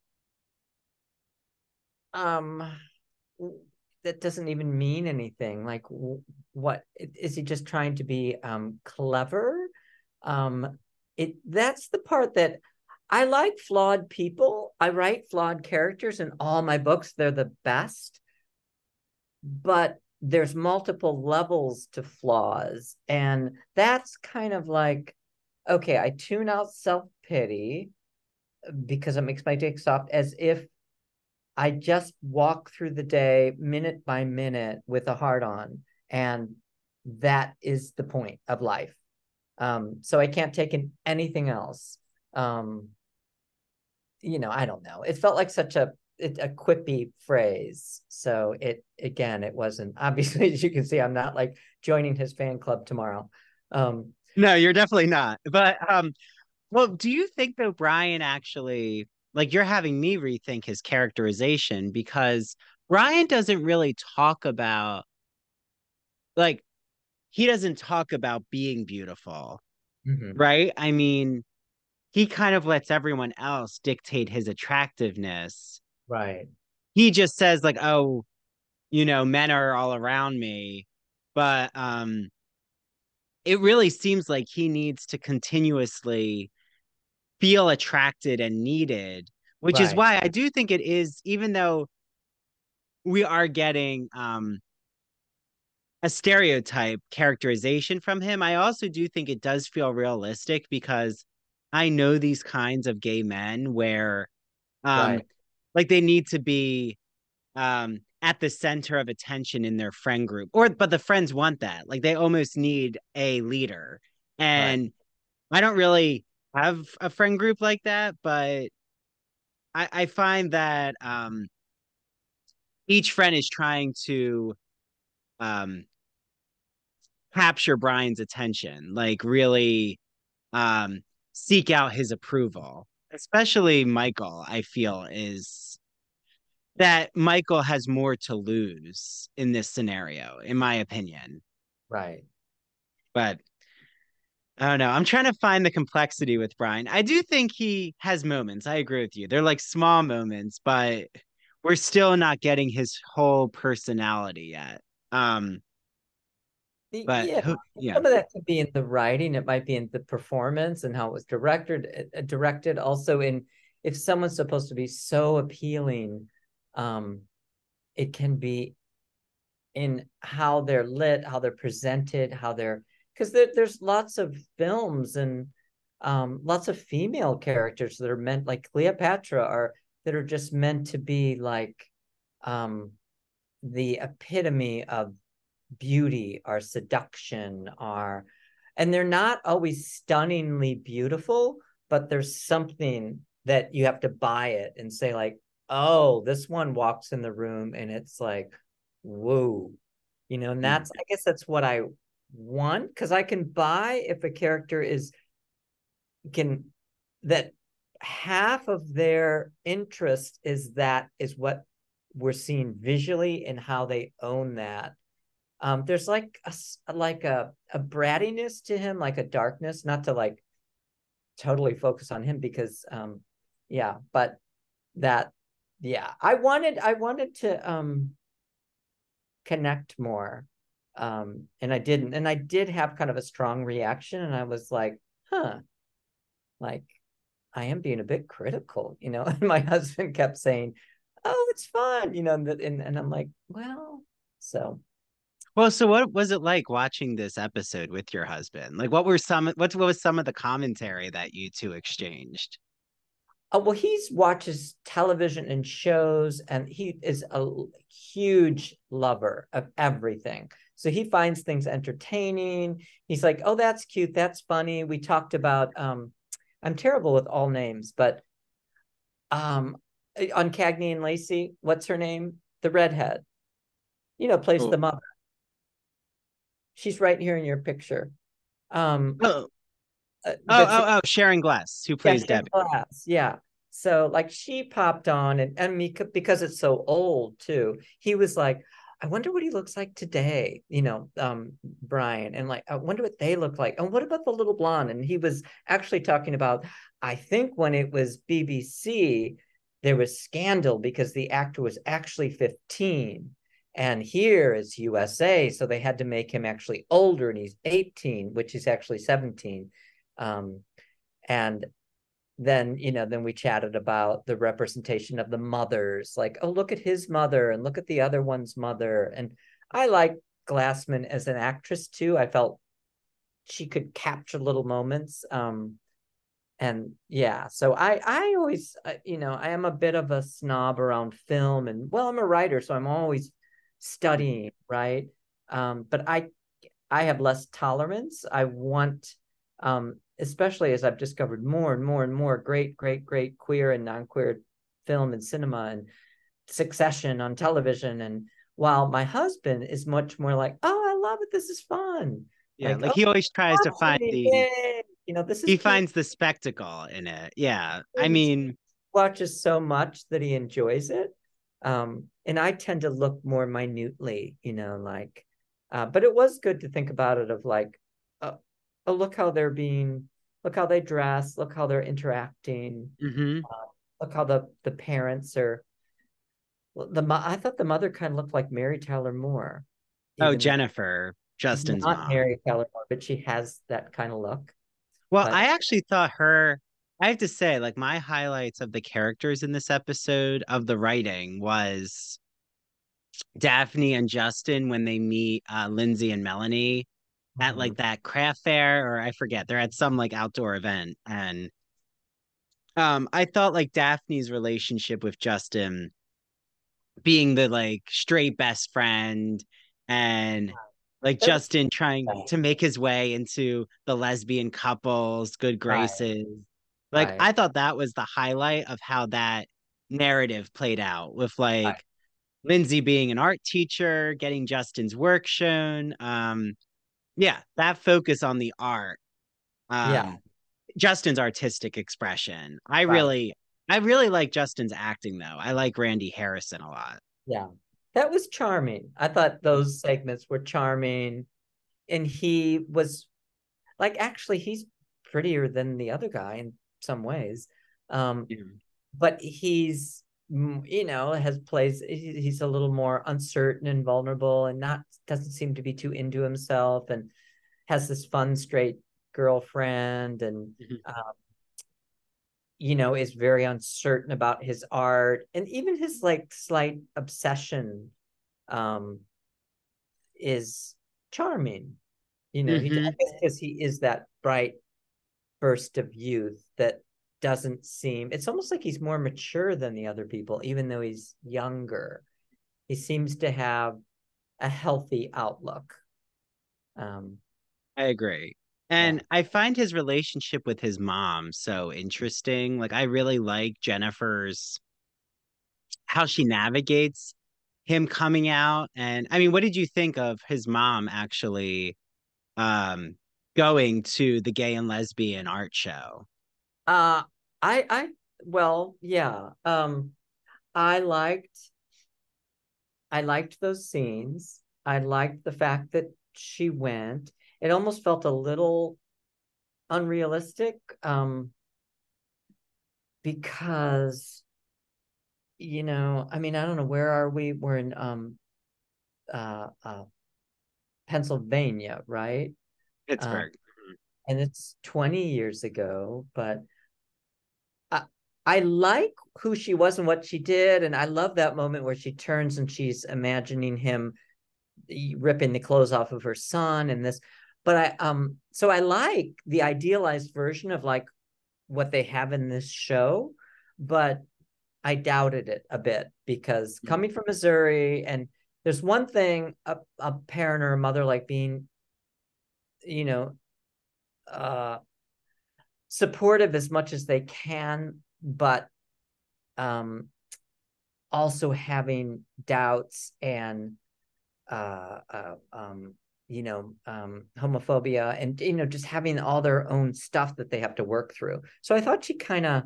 [2.14, 2.62] Um,
[4.04, 5.64] that doesn't even mean anything.
[5.64, 5.82] Like,
[6.52, 9.56] what is he just trying to be um clever?
[10.22, 10.78] Um,
[11.16, 12.60] it that's the part that
[13.12, 14.74] I like flawed people.
[14.80, 17.12] I write flawed characters in all my books.
[17.12, 18.20] They're the best.
[19.44, 22.96] But there's multiple levels to flaws.
[23.08, 25.14] And that's kind of like
[25.68, 27.90] okay, I tune out self pity
[28.86, 30.64] because it makes my dick soft as if
[31.56, 35.80] I just walk through the day minute by minute with a heart on.
[36.10, 36.56] And
[37.20, 38.94] that is the point of life.
[39.58, 41.98] Um, so I can't take in anything else.
[42.34, 42.88] Um,
[44.22, 45.02] you know, I don't know.
[45.02, 48.00] It felt like such a a quippy phrase.
[48.08, 52.32] So it again, it wasn't obviously as you can see, I'm not like joining his
[52.32, 53.28] fan club tomorrow.
[53.70, 55.40] Um, no, you're definitely not.
[55.44, 56.12] But um,
[56.70, 62.54] well, do you think though Brian actually like you're having me rethink his characterization because
[62.88, 65.04] Brian doesn't really talk about
[66.36, 66.62] like
[67.30, 69.60] he doesn't talk about being beautiful.
[70.06, 70.38] Mm-hmm.
[70.38, 70.72] Right?
[70.76, 71.44] I mean,
[72.12, 75.80] he kind of lets everyone else dictate his attractiveness.
[76.08, 76.46] Right.
[76.94, 78.24] He just says like, "Oh,
[78.90, 80.86] you know, men are all around me."
[81.34, 82.28] But um
[83.44, 86.50] it really seems like he needs to continuously
[87.40, 89.28] feel attracted and needed
[89.62, 91.86] which is why I do think it is, even though
[93.04, 94.58] we are getting um
[96.02, 101.24] a stereotype characterization from him, I also do think it does feel realistic because
[101.72, 104.28] I know these kinds of gay men where
[104.84, 105.26] um Right.
[105.74, 106.98] like they need to be
[107.56, 111.60] um at the center of attention in their friend group or but the friends want
[111.60, 111.88] that.
[111.88, 114.00] Like they almost need a leader.
[114.38, 114.92] And
[115.52, 118.68] i don't really have a friend group like that but
[119.74, 121.46] i i find that um
[122.88, 124.54] each friend is trying to
[125.40, 125.84] um
[127.34, 129.98] capture brian's attention like really
[130.52, 131.00] um
[131.32, 135.72] seek out his approval especially michael i feel is
[136.76, 141.42] that Michael has more to lose in this scenario, in my opinion.
[141.90, 142.24] Right.
[143.12, 143.40] But
[144.58, 144.90] I don't know.
[144.90, 146.88] I'm trying to find the complexity with Brian.
[146.88, 148.66] I do think he has moments.
[148.66, 149.28] I agree with you.
[149.28, 151.08] They're like small moments, but
[151.62, 154.80] we're still not getting his whole personality yet.
[155.10, 155.60] Um,
[157.06, 157.40] but yeah.
[157.40, 159.34] who, yeah, Some of that could be in the writing.
[159.34, 162.10] It might be in the performance and how it was directed.
[162.16, 163.46] uh, Directed also in
[163.82, 166.28] if someone's supposed to be so appealing,
[166.74, 167.22] um,
[167.96, 168.74] it can be
[169.74, 172.82] in how they're lit, how they're presented, how they're
[173.14, 175.48] because there, there's lots of films and
[176.00, 179.72] um, lots of female characters that are meant like Cleopatra are
[180.04, 181.86] that are just meant to be like
[182.44, 182.92] um,
[183.62, 185.14] the epitome of
[185.78, 188.24] beauty or seduction or
[188.76, 191.56] and they're not always stunningly beautiful
[191.88, 196.74] but there's something that you have to buy it and say like oh this one
[196.74, 198.52] walks in the room and it's like
[199.02, 199.70] whoa
[200.28, 200.62] you know and mm.
[200.62, 201.82] that's i guess that's what i
[202.34, 205.12] want because i can buy if a character is
[206.32, 206.64] can
[207.24, 207.52] that
[208.00, 211.62] half of their interest is that is what
[212.14, 214.92] we're seeing visually and how they own that
[215.62, 216.52] um there's like a
[216.92, 220.42] like a a brattiness to him like a darkness not to like
[221.38, 223.20] totally focus on him because um
[223.68, 224.36] yeah but
[224.96, 225.32] that
[225.80, 228.10] yeah i wanted i wanted to um
[229.44, 230.44] connect more
[230.96, 234.42] um and i didn't and i did have kind of a strong reaction and i
[234.42, 234.98] was like
[235.30, 235.54] huh
[236.60, 236.84] like
[237.54, 240.74] i am being a bit critical you know and my husband kept saying
[241.24, 244.02] oh it's fun you know and, and, and i'm like well
[244.38, 244.80] so
[245.54, 248.78] Well, so what was it like watching this episode with your husband?
[248.78, 252.58] Like, what were some what, what was some of the commentary that you two exchanged?
[253.54, 257.46] Oh, well, he watches television and shows, and he is a
[257.90, 260.50] huge lover of everything.
[260.74, 262.82] So he finds things entertaining.
[263.08, 264.14] He's like, "Oh, that's cute.
[264.14, 265.78] That's funny." We talked about.
[265.78, 266.12] Um,
[266.62, 268.22] I'm terrible with all names, but
[269.30, 269.76] um,
[270.34, 272.34] on Cagney and Lacey, what's her name?
[272.62, 273.22] The redhead.
[274.16, 274.70] You know, plays Oh.
[274.70, 275.00] the mother.
[276.82, 278.10] She's right here in your picture.
[278.72, 279.46] Um, Oh,
[280.24, 282.50] uh, oh, oh, oh, Sharon Gless, who plays yeah, Debbie.
[282.52, 283.36] Gless, yeah.
[283.70, 287.78] So like she popped on and and me because it's so old too.
[288.00, 288.62] He was like,
[289.00, 293.02] I wonder what he looks like today, you know, um, Brian, and like I wonder
[293.04, 293.76] what they look like.
[293.78, 294.90] And what about the little blonde?
[294.90, 296.66] And he was actually talking about,
[297.00, 299.36] I think when it was BBC,
[299.82, 303.30] there was scandal because the actor was actually 15.
[303.74, 308.34] And here is USA, so they had to make him actually older, and he's 18,
[308.34, 309.70] which is actually 17.
[310.18, 310.60] Um,
[311.28, 311.66] and
[312.38, 316.72] then you know then we chatted about the representation of the mothers like oh look
[316.72, 319.12] at his mother and look at the other one's mother.
[319.14, 319.32] And
[319.70, 320.16] i like
[320.48, 322.18] glassman as an actress too.
[322.18, 322.58] I felt
[323.44, 325.24] she could capture little moments.
[325.30, 325.78] Um
[326.58, 330.22] and yeah so i i always uh, you know i am a bit of a
[330.22, 333.32] snob around film and well i'm a writer so i'm always
[333.82, 335.08] studying right
[335.50, 336.26] um but i
[336.90, 339.14] i have less tolerance i want
[339.60, 343.84] um especially as I've discovered more and more and more great, great, great queer and
[343.84, 344.40] non-queer
[344.86, 345.88] film and cinema and
[346.46, 348.00] succession on television.
[348.00, 351.30] And while my husband is much more like, oh, I love it.
[351.32, 352.26] This is fun.
[352.56, 354.82] Yeah, Like, like oh, he always tries to find the yay!
[355.06, 355.62] you know, this is he cute.
[355.62, 357.34] finds the spectacle in it.
[357.36, 357.80] Yeah.
[357.98, 358.56] I mean,
[358.94, 361.10] watches so much that he enjoys it.
[361.64, 365.24] Um, and I tend to look more minutely, you know, like,
[365.70, 367.80] uh, but it was good to think about it of like,
[368.20, 368.32] uh,
[368.86, 370.08] oh, look how they're being,
[370.44, 373.42] look how they dress, look how they're interacting, mhm.
[374.00, 375.64] look how the the parents are.
[376.74, 379.64] The I thought the mother kind of looked like Mary Tyler Moore.
[380.20, 382.08] oh, Jennifer, Justin's not mom.
[382.08, 384.52] Mary Tyler Moore, but she has that kind of look.
[385.10, 386.60] Well, but- I actually thought her
[387.02, 390.78] I have to say, like my highlights of the characters in this episode of the
[390.78, 392.20] writing was
[393.36, 396.86] Daphne and Justin when they meet uh, Lindsay and Melanie
[397.40, 397.82] at like Mm-hmm.
[397.82, 400.96] that craft fair, or I forget, they're at some like outdoor event.
[401.04, 401.50] And
[402.76, 405.90] um, I thought like Daphne's relationship with Justin
[407.02, 409.44] being the like straight best friend
[409.88, 410.52] and
[411.02, 416.26] like Justin trying to make his way into the lesbian couples, good graces.
[416.92, 417.20] Like Right.
[417.20, 419.48] I thought that was the highlight of how that
[419.90, 421.82] narrative played out with like Right.
[422.44, 425.94] Lindsay being an art teacher, getting Justin's work shown.
[426.00, 426.54] Um
[427.16, 428.98] yeah, that focus on the art.
[429.70, 430.16] Um Yeah.
[430.78, 432.58] Justin's artistic expression.
[432.66, 432.94] I Right.
[432.94, 433.34] really
[433.68, 435.36] I really like Justin's acting though.
[435.38, 437.00] I like Randy Harrison a lot.
[437.26, 437.48] Yeah.
[437.94, 438.90] That was charming.
[438.96, 441.26] I thought those segments were charming.
[441.88, 443.06] And he was
[443.78, 444.64] like actually he's
[445.04, 447.48] prettier than the other guy in some ways.
[447.90, 448.26] Um
[448.96, 454.80] but he's you know has plays he's a little more uncertain and vulnerable and not
[455.06, 457.10] doesn't seem to be too into himself and
[457.66, 458.78] has this fun straight
[459.12, 460.78] girlfriend and Mhm.
[460.86, 461.12] um,
[462.58, 467.90] you know is very uncertain about his art and even his like slight obsession
[468.48, 469.00] um
[470.18, 470.74] is
[471.10, 471.74] charming
[472.32, 472.96] you know he I Mhm.
[472.98, 474.54] guess because he is that bright
[475.42, 476.80] burst of youth that
[477.20, 481.14] doesn't seem it's almost like he's more mature than the other people even though he's
[481.22, 482.02] younger
[482.66, 483.76] he seems to have
[484.40, 485.74] a healthy outlook
[486.76, 487.18] um
[487.76, 488.36] I agree.
[488.70, 492.58] And I find his relationship with his mom so interesting.
[492.58, 494.60] Like I really like Jennifer's
[495.84, 497.14] how she navigates
[497.64, 501.76] him coming out and I mean what did you think of his mom actually
[502.36, 502.96] um
[503.36, 506.06] going to the gay and lesbian art show?
[506.66, 507.02] uh
[507.40, 507.88] i i
[508.24, 509.90] well yeah um
[510.54, 511.50] i liked
[512.92, 514.40] i liked those scenes.
[514.64, 517.10] I liked the fact that she went.
[517.40, 518.76] It almost felt a little
[519.70, 521.30] unrealistic um
[523.02, 524.22] because
[525.38, 527.32] you know i mean i don't know where are we?
[527.32, 528.18] We're in um
[529.12, 529.84] uh uh
[530.86, 532.32] pennsylvania right
[532.88, 533.32] Pittsburgh.
[534.08, 536.42] and it's 20 years ago but
[537.70, 537.82] I,
[538.26, 541.74] I like who she was and what she did and i love that moment where
[541.74, 543.94] she turns and she's imagining him
[544.98, 547.00] ripping the clothes off of her son and this
[547.44, 550.86] but i um so i like the idealized version of like
[551.46, 553.12] what they have in this show
[553.58, 554.02] but
[554.64, 556.68] i doubted it a bit because Mhm.
[556.68, 558.08] coming from missouri and
[558.44, 561.48] there's one thing a, a parent or a mother like being
[562.64, 563.16] you know
[564.10, 564.58] uh
[565.68, 568.48] supportive as much as they can but
[569.38, 569.88] um
[570.90, 573.52] also having doubts and
[574.30, 575.74] uh, uh um
[576.08, 580.40] you know um homophobia and you know just having all their own stuff that they
[580.40, 581.22] have to work through.
[581.40, 582.42] So i thought she kind of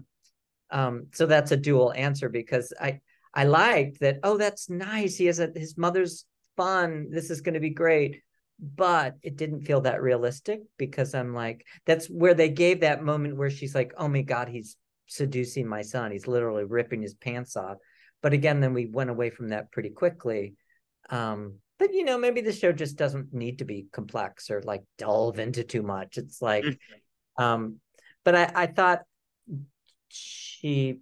[0.70, 3.00] um so that's a dual answer because i
[3.34, 5.16] i liked that oh that's nice.
[5.16, 6.24] He has a his mother's
[6.56, 7.08] fun.
[7.10, 8.22] This is going to be great
[8.58, 13.36] but it didn't feel that realistic because i'm like that's where they gave that moment
[13.36, 14.76] where she's like oh my god he's
[15.06, 16.12] seducing my son.
[16.12, 17.78] He's literally ripping his pants off.
[18.22, 20.54] But again then we went away from that pretty quickly.
[21.10, 24.82] Um but you know maybe the show just doesn't need to be complex or like
[24.98, 26.18] delve into too much.
[26.18, 26.64] It's like
[27.38, 27.76] um
[28.24, 29.02] but i i thought
[30.08, 31.00] she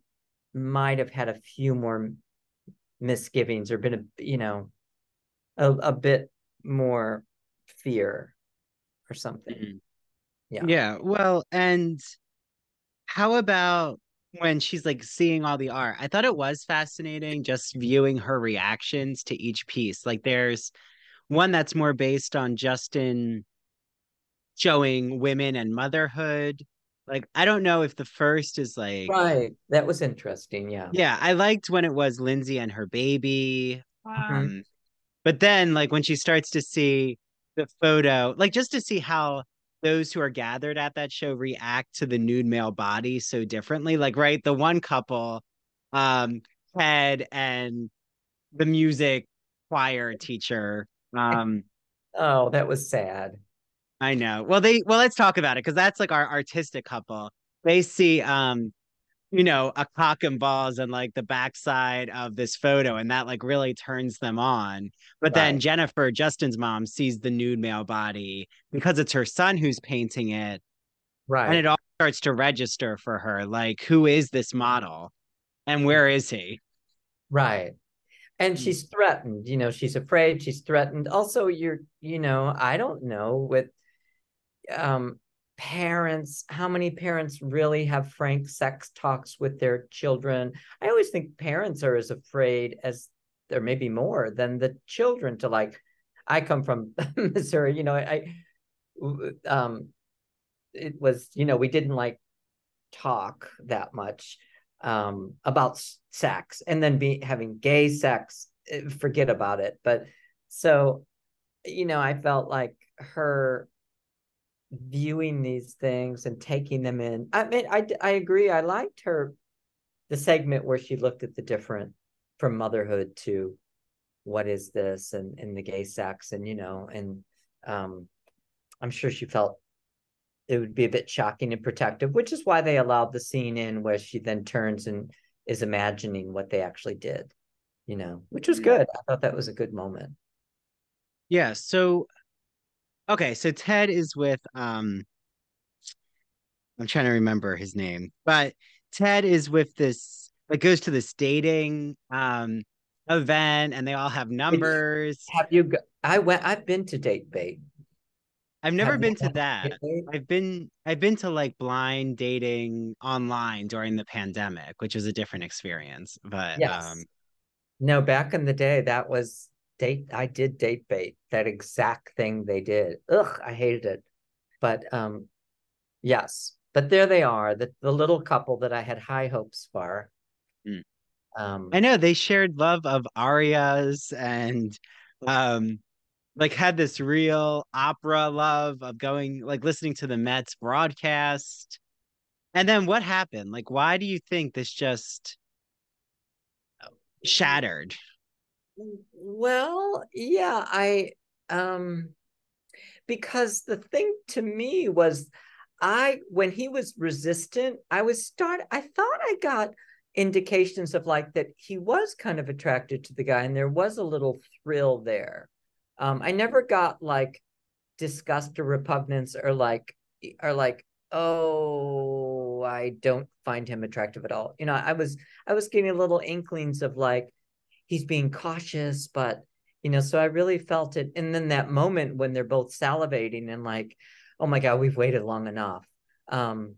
[0.52, 2.10] might have had a few more
[3.00, 4.70] misgivings or been a you know
[5.56, 6.30] a, a bit
[6.64, 7.22] more
[7.84, 8.34] fear
[9.10, 9.80] or something Mhm.
[10.50, 10.66] Yeah.
[10.66, 10.98] Yeah.
[11.00, 12.00] Well, and
[13.06, 14.00] how about
[14.38, 15.96] when she's like seeing all the art?
[16.00, 20.04] I thought it was fascinating just viewing her reactions to each piece.
[20.06, 20.72] Like there's
[21.28, 23.44] one that's more based on Justin
[24.56, 26.64] showing women and motherhood.
[27.06, 31.18] Like I don't know if the first is like right that was interesting yeah yeah,
[31.20, 33.82] I liked when it was Lindsay and her baby.
[34.06, 34.30] Mhm.
[34.30, 34.62] Um,
[35.24, 37.18] but then like when she starts to see
[37.56, 39.44] the photo, like just to see how
[39.82, 43.96] those who are gathered at that show react to the nude male body so differently.
[43.96, 45.42] Like, right, the one couple,
[45.92, 46.40] um,
[46.76, 47.90] Ted and
[48.52, 49.26] the music
[49.68, 50.86] choir teacher.
[51.16, 51.64] Um,
[52.16, 53.32] oh that was sad
[54.00, 54.42] I know.
[54.42, 57.30] Well, they well, let's talk about it because that's like our artistic couple.
[57.64, 58.72] They see um,
[59.34, 63.26] you know, a cock and balls and like the backside of this photo, and that
[63.26, 64.90] like really turns them on.
[65.20, 69.80] But then Jennifer, Justin's mom, sees the nude male body because it's her son who's
[69.80, 70.62] painting it,
[71.26, 73.44] right and it all starts to register for her.
[73.44, 75.12] Like, who is this model
[75.66, 76.60] and where is he?
[77.28, 77.72] Right.
[78.38, 81.08] And she's threatened, you know, she's afraid, she's threatened.
[81.08, 83.66] Also, you're, you know, I don't know with
[84.74, 85.18] um
[85.56, 90.52] parents, how many parents really have frank sex talks with their children?
[90.80, 93.08] I always think parents are as afraid as
[93.50, 95.80] there may be more than the children to like
[96.26, 98.34] I come from Missouri, you know, I
[99.46, 99.88] um
[100.72, 102.20] it was, you know, we didn't like
[102.92, 104.38] talk that much
[104.80, 109.78] um about sex and then be having gay sex, eh, forget about it.
[109.84, 110.04] But
[110.48, 111.04] so,
[111.64, 113.68] you know, I felt like her
[114.88, 117.28] viewing these things and taking them in.
[117.32, 118.50] I mean, I I agree.
[118.50, 119.34] I liked her
[120.10, 121.92] the segment where she looked at the different
[122.38, 123.56] from motherhood to
[124.24, 127.22] what is this and in the gay sex and you know and
[127.66, 128.08] um
[128.80, 129.58] i'm sure she felt
[130.48, 133.56] it would be a bit shocking and protective which is why they allowed the scene
[133.56, 135.10] in where she then turns and
[135.46, 137.32] is imagining what they actually did
[137.86, 140.12] you know which was good i thought that was a good moment
[141.28, 142.06] yeah so
[143.08, 145.02] okay so ted is with um
[146.78, 148.54] i'm trying to remember his name but
[148.92, 152.62] ted is with this like goes to this dating um
[153.08, 155.24] event and they all have numbers.
[155.30, 155.64] Have you?
[155.64, 156.44] Go- I went.
[156.44, 157.60] I've been to date bait.
[158.62, 159.72] I've never have been to that.
[160.12, 165.12] I've been I've been to like blind dating online during the pandemic, which was a
[165.12, 166.18] different experience.
[166.24, 166.84] But yes.
[166.84, 167.04] um
[167.80, 170.06] no, back in the day, that was date.
[170.12, 171.16] I did date bait.
[171.30, 172.98] That exact thing they did.
[173.08, 174.04] Ugh, I hated it.
[174.60, 175.28] But um,
[176.02, 176.52] yes.
[176.72, 180.10] But there they are, the the little couple that I had high hopes for.
[180.66, 180.82] Mm.
[181.36, 184.76] Um, I know they shared love of arias and
[185.26, 185.78] um,
[186.36, 191.78] like had this real opera love of going like listening to the Mets broadcast.
[192.54, 193.50] And then what happened?
[193.50, 195.36] Like, why do you think this just
[197.24, 197.94] shattered?
[198.76, 201.12] Well, yeah, I
[201.48, 202.10] um
[203.06, 205.28] because the thing to me was
[205.80, 209.74] I when he was resistant, I was start I thought I got
[210.14, 213.98] indications of like that he was kind of attracted to the guy and there was
[213.98, 215.48] a little thrill there.
[215.98, 217.42] Um, I never got like
[217.98, 219.94] disgust or repugnance or like
[220.42, 224.54] or like oh I don't find him attractive at all.
[224.58, 225.16] You know, I was
[225.46, 227.28] I was getting little inklings of like
[227.86, 229.44] he's being cautious, but
[229.82, 231.12] you know, so I really felt it.
[231.14, 233.96] And then that moment when they're both salivating and like,
[234.40, 235.86] oh my God, we've waited long enough.
[236.28, 236.76] Um,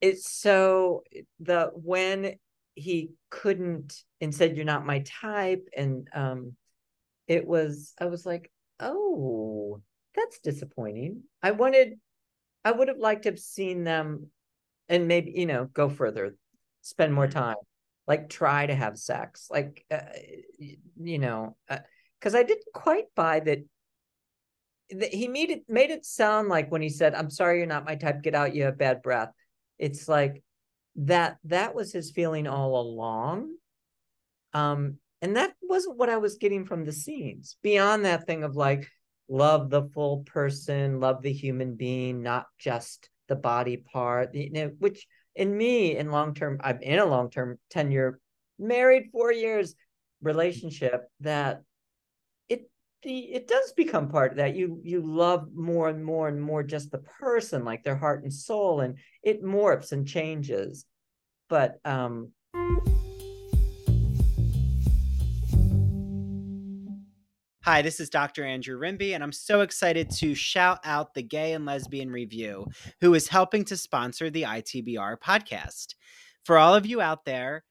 [0.00, 1.02] it's so
[1.40, 2.34] the when
[2.74, 6.54] he couldn't and said you're not my type and um
[7.26, 8.50] it was i was like
[8.80, 9.80] oh
[10.14, 11.94] that's disappointing i wanted
[12.64, 14.26] i would have liked to have seen them
[14.88, 16.36] and maybe you know go further
[16.82, 17.56] spend more time
[18.06, 19.98] like try to have sex like uh,
[20.96, 21.56] you know
[22.18, 23.58] because uh, i didn't quite buy that
[24.90, 27.84] that he made it made it sound like when he said i'm sorry you're not
[27.84, 29.30] my type get out you have bad breath.
[29.78, 30.42] It's like
[30.96, 33.54] that that was his feeling all along
[34.54, 37.56] um and that wasn't what i was getting from the scenes.
[37.62, 38.88] Beyond that thing of like
[39.28, 44.70] love the full person love the human being not just the body part you know
[44.78, 45.06] which
[45.36, 48.20] in me in long term i'm in a long term 10 year
[48.58, 49.74] married 4 years
[50.22, 51.62] relationship that
[52.48, 52.68] it
[53.02, 54.56] the it does become part of that.
[54.56, 58.32] You you love more and more and more just the person like their heart and
[58.32, 60.84] soul and it morphs and changes.
[61.48, 62.32] But um
[67.68, 68.44] Hi, this is Dr.
[68.44, 72.68] Andrew Rimby, and I'm so excited to shout out the Gay and Lesbian Review,
[73.00, 75.96] who is helping to sponsor the ITBR podcast.
[76.44, 77.64] For all of you out there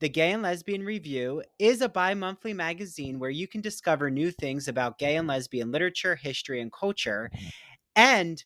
[0.00, 4.30] the Gay and Lesbian Review is a bi monthly magazine where you can discover new
[4.30, 7.30] things about gay and lesbian literature, history, and culture.
[7.94, 8.42] And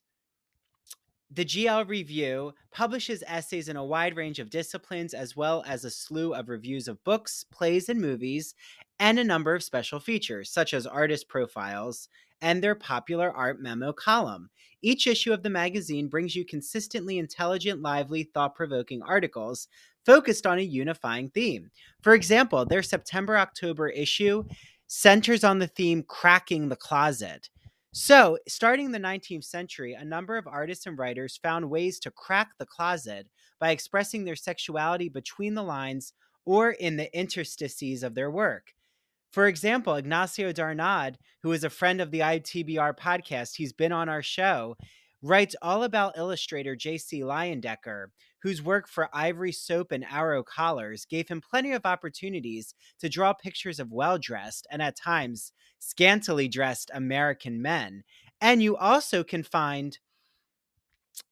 [1.31, 5.91] the GL Review publishes essays in a wide range of disciplines, as well as a
[5.91, 8.55] slew of reviews of books, plays, and movies,
[8.99, 12.09] and a number of special features, such as artist profiles
[12.41, 14.51] and their popular art memo column.
[14.83, 19.69] Each issue of the magazine brings you consistently intelligent, lively, thought provoking articles
[20.05, 21.71] focused on a unifying theme.
[22.03, 24.45] For example, their September October issue
[24.87, 27.51] centers on the theme cracking the closet.
[27.99, 32.11] So, starting in the 19th century, a number of artists and writers found ways to
[32.11, 33.27] crack the closet
[33.59, 36.13] by expressing their sexuality between the lines
[36.45, 38.75] or in the interstices of their work.
[39.33, 44.11] For example, Ignacio Darnaude, who is a friend of the ITBR podcast, he's been on
[44.11, 44.77] our show,
[45.23, 47.23] writes all about illustrator J.C.
[47.23, 48.09] Leyendecker,
[48.47, 53.33] whose work for Ivory Soap and Arrow Collars gave him plenty of opportunities to draw
[53.33, 58.05] pictures of well dressed and at times scantily dressed American men.
[58.41, 59.99] And you also can find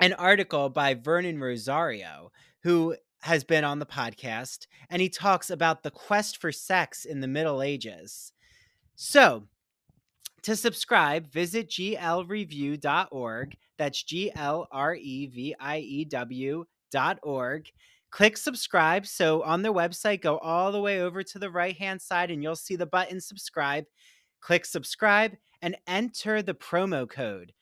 [0.00, 2.32] an article by Vernon Rosario,
[2.64, 7.20] who has been on the podcast, and he talks about the quest for sex in
[7.20, 8.32] the Middle Ages.
[8.96, 9.44] So,
[10.42, 13.56] to subscribe, visit glreview.org.
[13.78, 16.04] That's G L R E V I E
[16.94, 17.70] W.org.
[18.10, 19.06] Click subscribe.
[19.06, 22.40] So on their website, go all the way over to the right hand side and
[22.42, 23.84] you'll see the button subscribe.
[24.40, 25.32] Click subscribe
[25.62, 27.52] and enter the promo code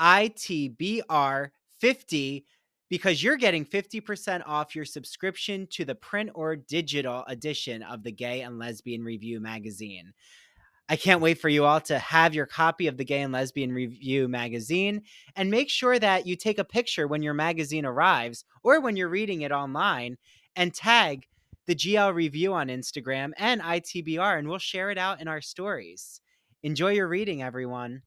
[0.00, 2.44] ITBR50
[2.88, 8.12] because you're getting 50% off your subscription to the print or digital edition of the
[8.12, 10.12] Gay and Lesbian Review magazine.
[10.88, 13.72] I can't wait for you all to have your copy of the Gay and Lesbian
[13.72, 15.02] Review magazine
[15.34, 19.08] and make sure that you take a picture when your magazine arrives or when you're
[19.08, 20.16] reading it online
[20.54, 21.26] and tag
[21.66, 26.20] the GL Review on Instagram and ITBR, and we'll share it out in our stories.
[26.62, 28.02] Enjoy your reading, everyone.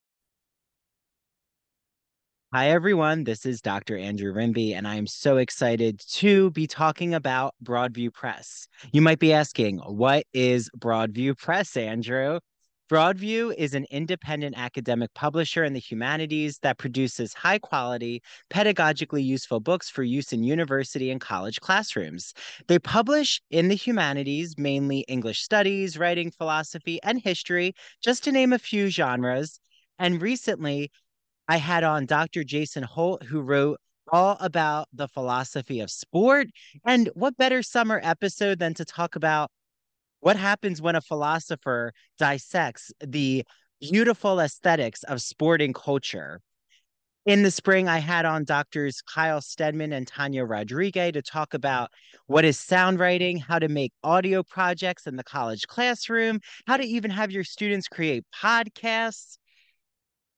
[2.53, 3.25] Hi, everyone.
[3.25, 3.97] This is Dr.
[3.97, 8.67] Andrew Rimby, and I am so excited to be talking about Broadview Press.
[8.93, 12.39] You might be asking, what is Broadview Press, Andrew?
[12.89, 19.59] Broadview is an independent academic publisher in the humanities that produces high quality, pedagogically useful
[19.59, 22.33] books for use in university and college classrooms.
[22.67, 28.53] They publish in the humanities mainly English studies, writing, philosophy, and history, just to name
[28.53, 29.59] a few genres.
[29.99, 30.89] And recently,
[31.47, 32.43] I had on Dr.
[32.43, 33.79] Jason Holt, who wrote
[34.11, 36.47] all about the philosophy of sport.
[36.83, 39.51] And what better summer episode than to talk about
[40.19, 43.43] what happens when a philosopher dissects the
[43.81, 46.41] beautiful aesthetics of sporting culture?
[47.25, 51.91] In the spring, I had on doctors Kyle Stedman and Tanya Rodriguez to talk about
[52.27, 56.83] what is sound writing, how to make audio projects in the college classroom, how to
[56.83, 59.38] even have your students create podcasts.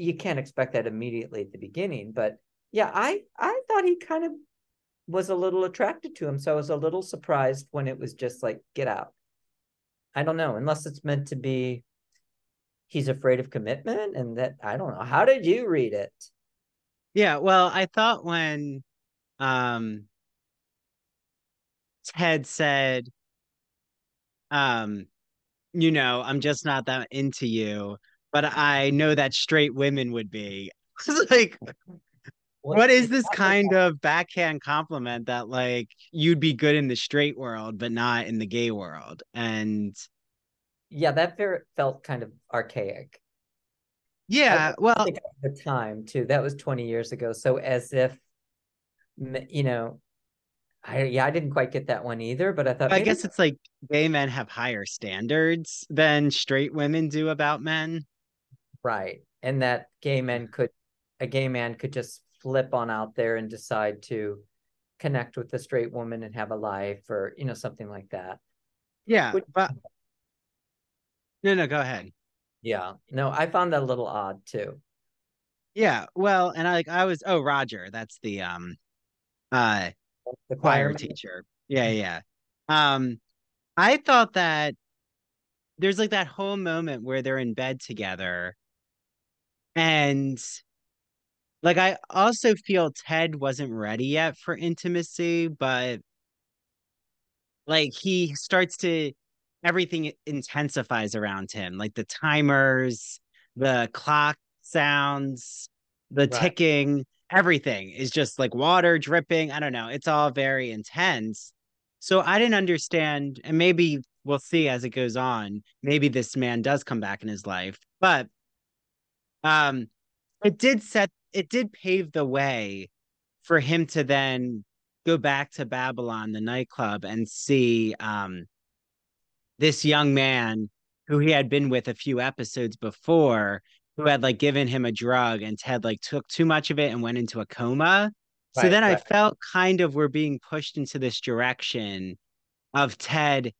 [0.00, 2.38] You can't expect that immediately at the beginning, but
[2.72, 4.32] yeah, I I thought he kind of
[5.06, 8.14] was a little attracted to him, so I was a little surprised when it was
[8.14, 9.12] just like get out.
[10.14, 11.84] I don't know, unless it's meant to be
[12.88, 15.04] he's afraid of commitment and that I don't know.
[15.04, 16.12] How did you read it?
[17.14, 18.82] Yeah, well, I thought when
[19.38, 20.04] um
[22.04, 23.08] Ted said
[24.50, 25.06] um,
[25.72, 27.96] you know, I'm just not that into you,
[28.32, 30.70] but I know that straight women would be.
[31.30, 31.58] like,
[32.62, 37.38] what, is this kind of backhand compliment that like you'd be good in the straight
[37.38, 39.22] world, but not in the gay world?
[39.34, 39.96] And
[40.90, 41.38] yeah, that
[41.76, 43.20] felt kind of archaic.
[44.28, 45.06] Yeah, well,
[45.42, 46.26] the time too.
[46.26, 47.32] That was 20 years ago.
[47.32, 48.16] So as if,
[49.48, 50.00] you know,
[50.84, 53.38] I yeah, I didn't quite get that one either, but I thought I guess it's
[53.38, 53.56] like
[53.90, 58.06] gay men have higher standards than straight women do about men.
[58.82, 59.20] Right.
[59.42, 60.70] And that gay men could
[61.20, 64.38] a gay man could just flip on out there and decide to
[64.98, 68.38] connect with a straight woman and have a life or you know something like that.
[69.06, 69.72] Yeah, Which, but
[71.42, 72.10] no, no, go ahead.
[72.62, 74.80] Yeah, no, I found that a little odd too.
[75.74, 78.76] Yeah, well, and I like I was oh Roger, that's the um,
[79.52, 79.90] uh,
[80.48, 81.44] the choir teacher.
[81.68, 82.20] Yeah, yeah.
[82.68, 83.20] Um,
[83.76, 84.74] I thought that
[85.78, 88.56] there's like that whole moment where they're in bed together,
[89.74, 90.38] and
[91.62, 96.00] like I also feel Ted wasn't ready yet for intimacy, but
[97.66, 99.12] like he starts to
[99.62, 103.20] everything intensifies around him, like the timers,
[103.56, 105.68] the clock sounds,
[106.10, 106.32] the right.
[106.32, 109.52] ticking, everything is just like water dripping.
[109.52, 109.88] I don't know.
[109.88, 111.52] It's all very intense.
[112.00, 115.62] So I didn't understand, and maybe we'll see as it goes on.
[115.82, 118.26] Maybe this man does come back in his life, but
[119.44, 119.88] um,
[120.44, 122.88] it did set, it did pave the way
[123.42, 124.64] for him to then
[125.06, 128.46] go back to Babylon, the nightclub, and see um
[129.58, 130.70] this young man
[131.06, 133.62] who he had been with a few episodes before
[133.96, 136.90] who had like given him a drug and Ted like took too much of it
[136.90, 138.10] and went into a coma.
[138.56, 138.96] Right, so then right.
[138.96, 142.16] I felt kind of we're being pushed into this direction
[142.72, 143.52] of Ted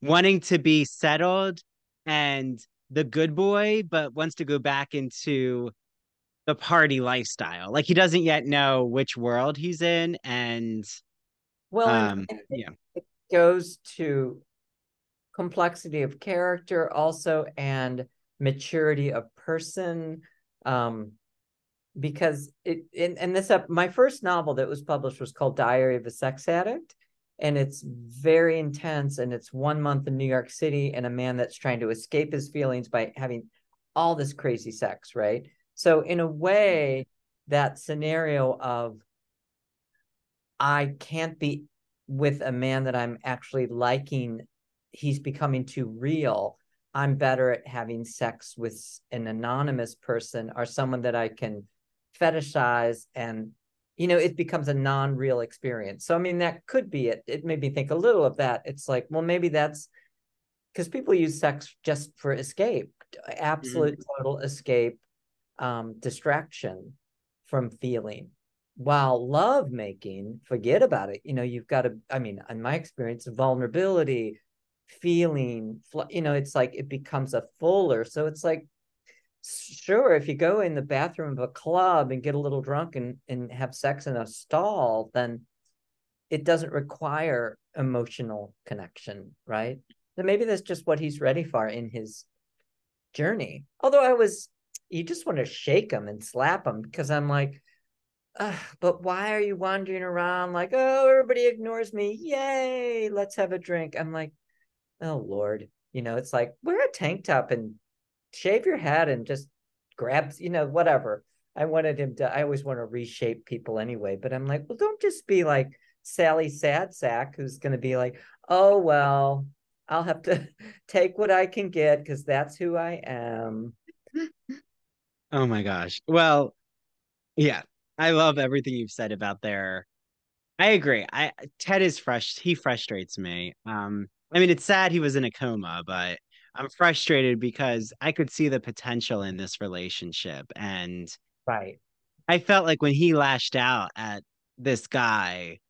[0.00, 1.60] wanting to be settled
[2.06, 2.58] and
[2.90, 5.70] the good boy, but wants to go back into
[6.46, 7.72] the party lifestyle.
[7.72, 10.16] Like he doesn't yet know which world he's in.
[10.24, 10.84] And
[11.70, 14.40] well, um, it, yeah, it goes to
[15.34, 18.06] complexity of character also and
[18.40, 20.20] maturity of person
[20.64, 21.12] um
[21.98, 25.96] because it in, and this up my first novel that was published was called diary
[25.96, 26.94] of a sex addict
[27.38, 31.36] and it's very intense and it's one month in new york city and a man
[31.36, 33.44] that's trying to escape his feelings by having
[33.94, 35.46] all this crazy sex right?
[35.74, 37.06] So in a way
[37.48, 38.98] that scenario of
[40.60, 41.64] i can't be
[42.08, 44.40] with a man that i'm actually liking.
[44.90, 46.56] He's becoming too real.
[46.94, 48.82] I'm better at having sex with
[49.12, 51.64] an anonymous person or someone that i can
[52.18, 53.52] fetishize and
[53.98, 56.06] you know it becomes a non-real experience.
[56.06, 57.22] So i mean that could be it.
[57.26, 58.62] It made me think a little of that.
[58.64, 59.88] It's like well maybe that's
[60.72, 62.90] because people use sex just for escape
[63.26, 64.22] absolute mm-hmm.
[64.22, 64.98] total escape
[65.58, 66.94] um distraction
[67.46, 68.28] from feeling
[68.76, 71.20] while love making forget about it.
[71.24, 74.40] You know you've got to i mean in my experience vulnerability
[74.86, 78.04] feeling you know it's like it becomes a fuller.
[78.04, 78.66] So it's like
[79.48, 82.96] sure if you go in the bathroom of a club and get a little drunk
[82.96, 85.42] and, and have sex in a stall then
[86.30, 89.78] it doesn't require emotional connection right?
[90.16, 92.24] Then maybe that's just what he's ready for in his
[93.14, 93.64] journey.
[93.80, 94.48] Although i was
[94.90, 97.62] you just want to shake him and slap him because i'm like
[98.80, 103.58] but why are you wandering around like oh everybody ignores me yay let's have a
[103.58, 103.96] drink.
[103.98, 104.32] I'm like
[105.00, 107.74] oh lord you know it's like wear a tank top and
[108.32, 109.48] shave your head and just
[109.96, 111.24] grab you know whatever.
[111.56, 114.78] I wanted him to i always want to reshape people anyway but i'm like well
[114.78, 115.68] don't just be like
[116.04, 119.44] sally sad sack who's going to be like oh well
[119.88, 120.46] i'll have to
[120.88, 123.74] take what i can get because that's who i am.
[125.32, 126.00] Oh my gosh.
[126.06, 126.54] Well
[127.36, 127.62] yeah
[127.98, 129.84] i love everything you've said about their
[130.60, 131.06] i agree.
[131.12, 133.54] I ted is fresh he frustrates me.
[133.66, 136.18] Um I mean, it's sad he was in a coma, but
[136.58, 140.46] I'm frustrated because I could see the potential in this relationship.
[140.56, 141.08] And
[141.46, 141.78] right.
[142.26, 144.24] I felt like when he lashed out at
[144.58, 145.60] this guy,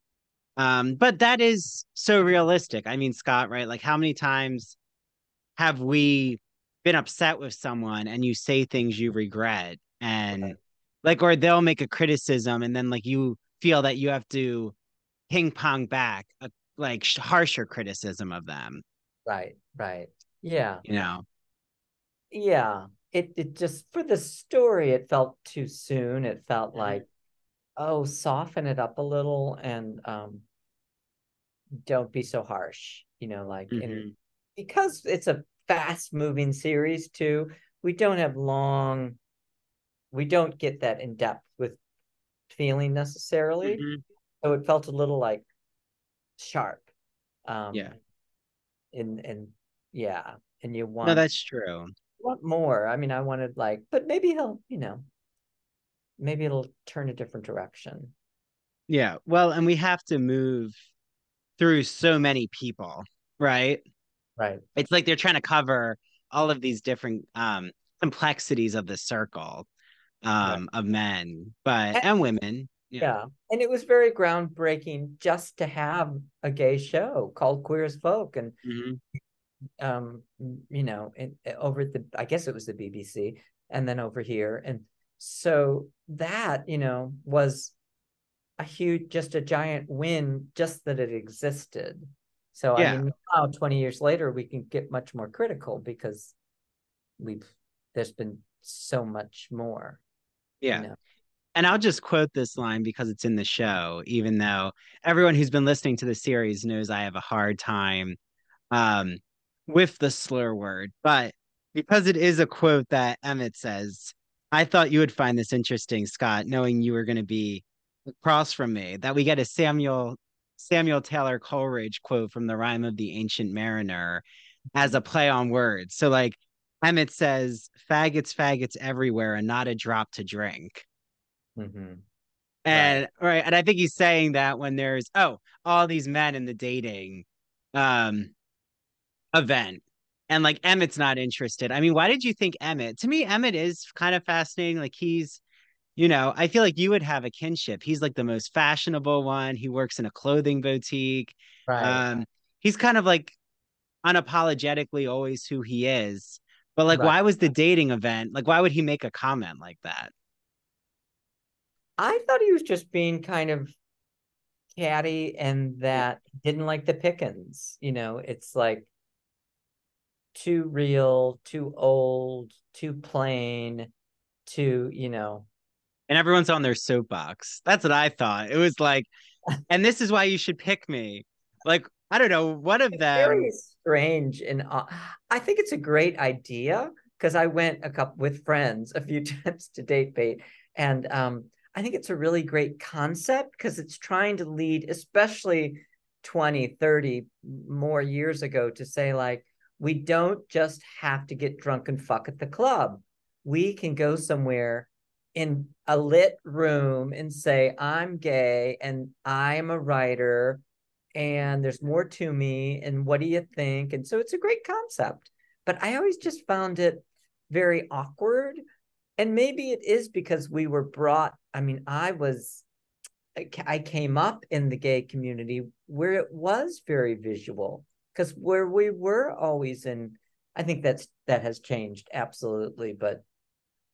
[0.56, 2.86] um, but that is so realistic.
[2.86, 3.68] I mean, Scott, right?
[3.68, 4.76] Like, how many times
[5.56, 6.38] have we
[6.84, 10.56] been upset with someone and you say things you regret and right.
[11.04, 14.72] like, or they'll make a criticism and then like you feel that you have to
[15.30, 18.82] ping pong back a like harsher criticism of them.
[19.26, 20.08] Right, right.
[20.42, 20.78] Yeah.
[20.84, 21.22] You know.
[22.30, 22.86] Yeah.
[23.12, 26.24] It it just for the story it felt too soon.
[26.24, 26.80] It felt mm-hmm.
[26.80, 27.06] like
[27.76, 30.40] oh, soften it up a little and um
[31.84, 33.82] don't be so harsh, you know, like mm-hmm.
[33.82, 34.12] and
[34.56, 37.50] because it's a fast moving series too,
[37.82, 39.16] we don't have long
[40.10, 41.72] we don't get that in depth with
[42.50, 43.76] feeling necessarily.
[43.76, 44.00] Mm-hmm.
[44.44, 45.42] So it felt a little like
[46.38, 46.82] sharp.
[47.46, 47.92] Um, yeah.
[48.92, 49.48] And and
[49.92, 51.88] yeah, and you want no, that's true.
[52.20, 52.86] Want more?
[52.86, 55.02] I mean, I wanted like, but maybe he'll, you know,
[56.18, 58.12] maybe it'll turn a different direction.
[58.88, 59.16] Yeah.
[59.26, 60.74] Well, and we have to move
[61.58, 63.04] through so many people,
[63.38, 63.80] right?
[64.36, 64.60] Right.
[64.76, 65.96] It's like they're trying to cover
[66.30, 67.70] all of these different um
[68.00, 69.66] complexities of the circle
[70.22, 70.78] um right.
[70.78, 72.68] of men, but and, and women.
[72.90, 73.00] Yeah.
[73.00, 73.24] yeah.
[73.50, 78.36] And it was very groundbreaking just to have a gay show called Queer as Folk.
[78.36, 78.94] And, mm-hmm.
[79.80, 80.22] Um,
[80.68, 83.40] you know, in, over at the, I guess it was the BBC
[83.70, 84.62] and then over here.
[84.64, 84.80] And
[85.18, 87.72] so that, you know, was
[88.58, 92.02] a huge, just a giant win, just that it existed.
[92.52, 92.94] So, yeah.
[92.94, 96.34] I mean, now 20 years later, we can get much more critical because
[97.18, 97.46] we've,
[97.94, 100.00] there's been so much more.
[100.60, 100.82] Yeah.
[100.82, 100.94] You know?
[101.58, 104.70] and I'll just quote this line because it's in the show, even though
[105.02, 108.16] everyone who's been listening to the series knows I have a hard time
[108.70, 109.18] um,
[109.68, 111.32] with the slur word, but
[111.74, 114.12] because it is a quote that Emmett says,
[114.50, 117.62] I thought you would find this interesting, Scott, knowing you were going to be
[118.06, 120.16] across from me, that we get a Samuel
[120.56, 124.22] Samuel Taylor Coleridge quote from the Rime of the Ancient Mariner
[124.74, 125.94] as a play on words.
[125.94, 126.34] So like
[126.82, 130.84] Emmett says, faggots, faggots everywhere, and not a drop to drink.
[131.56, 131.94] Mm-hmm.
[132.64, 133.28] And right.
[133.28, 136.54] right, and I think he's saying that when there's oh, all these men in the
[136.54, 137.24] dating
[137.74, 138.30] um
[139.38, 139.82] event
[140.28, 141.72] and like Emmett's not interested.
[141.72, 142.98] I mean, why did you think Emmett?
[143.00, 144.78] To me, Emmett is kind of fascinating.
[144.78, 145.40] Like he's,
[145.96, 147.82] you know, I feel like you would have a kinship.
[147.82, 149.56] He's like the most fashionable one.
[149.56, 151.34] He works in a clothing boutique.
[151.66, 151.82] Right.
[151.82, 152.24] Um,
[152.60, 153.32] he's kind of like
[154.04, 156.40] unapologetically always who he is.
[156.76, 157.06] But like, right.
[157.06, 158.32] why was the dating event?
[158.32, 160.12] Like, why would he make a comment like that?
[161.96, 163.68] I thought he was just being kind of
[164.78, 167.76] catty and that didn't like the pickings.
[167.80, 168.84] You know, it's like
[170.42, 173.92] too real, too old, too plain,
[174.46, 175.46] too, you know.
[176.08, 177.60] And everyone's on their soapbox.
[177.64, 178.50] That's what I thought.
[178.50, 179.04] It was like,
[179.70, 181.26] and this is why you should pick me.
[181.64, 183.28] Like, I don't know, one of it's them.
[183.28, 184.40] Very strange.
[184.40, 184.84] And uh,
[185.30, 189.24] I think it's a great idea because I went a couple with friends a few
[189.44, 190.40] times to date bait.
[190.74, 195.80] And um, I think it's a really great concept because it's trying to lead, especially
[196.22, 197.26] 20, 30
[197.68, 199.44] more years ago, to say, like,
[199.78, 203.00] we don't just have to get drunk and fuck at the club.
[203.44, 204.88] We can go somewhere
[205.34, 210.60] in a lit room and say, I'm gay and I'm a writer
[211.14, 212.80] and there's more to me.
[212.82, 213.92] And what do you think?
[213.92, 215.30] And so it's a great concept.
[215.64, 217.04] But I always just found it
[217.50, 218.56] very awkward.
[219.16, 222.64] And maybe it is because we were brought, I mean, I was
[223.66, 227.84] I came up in the gay community where it was very visual
[228.18, 230.18] because where we were always in
[230.56, 233.22] i think that's that has changed absolutely but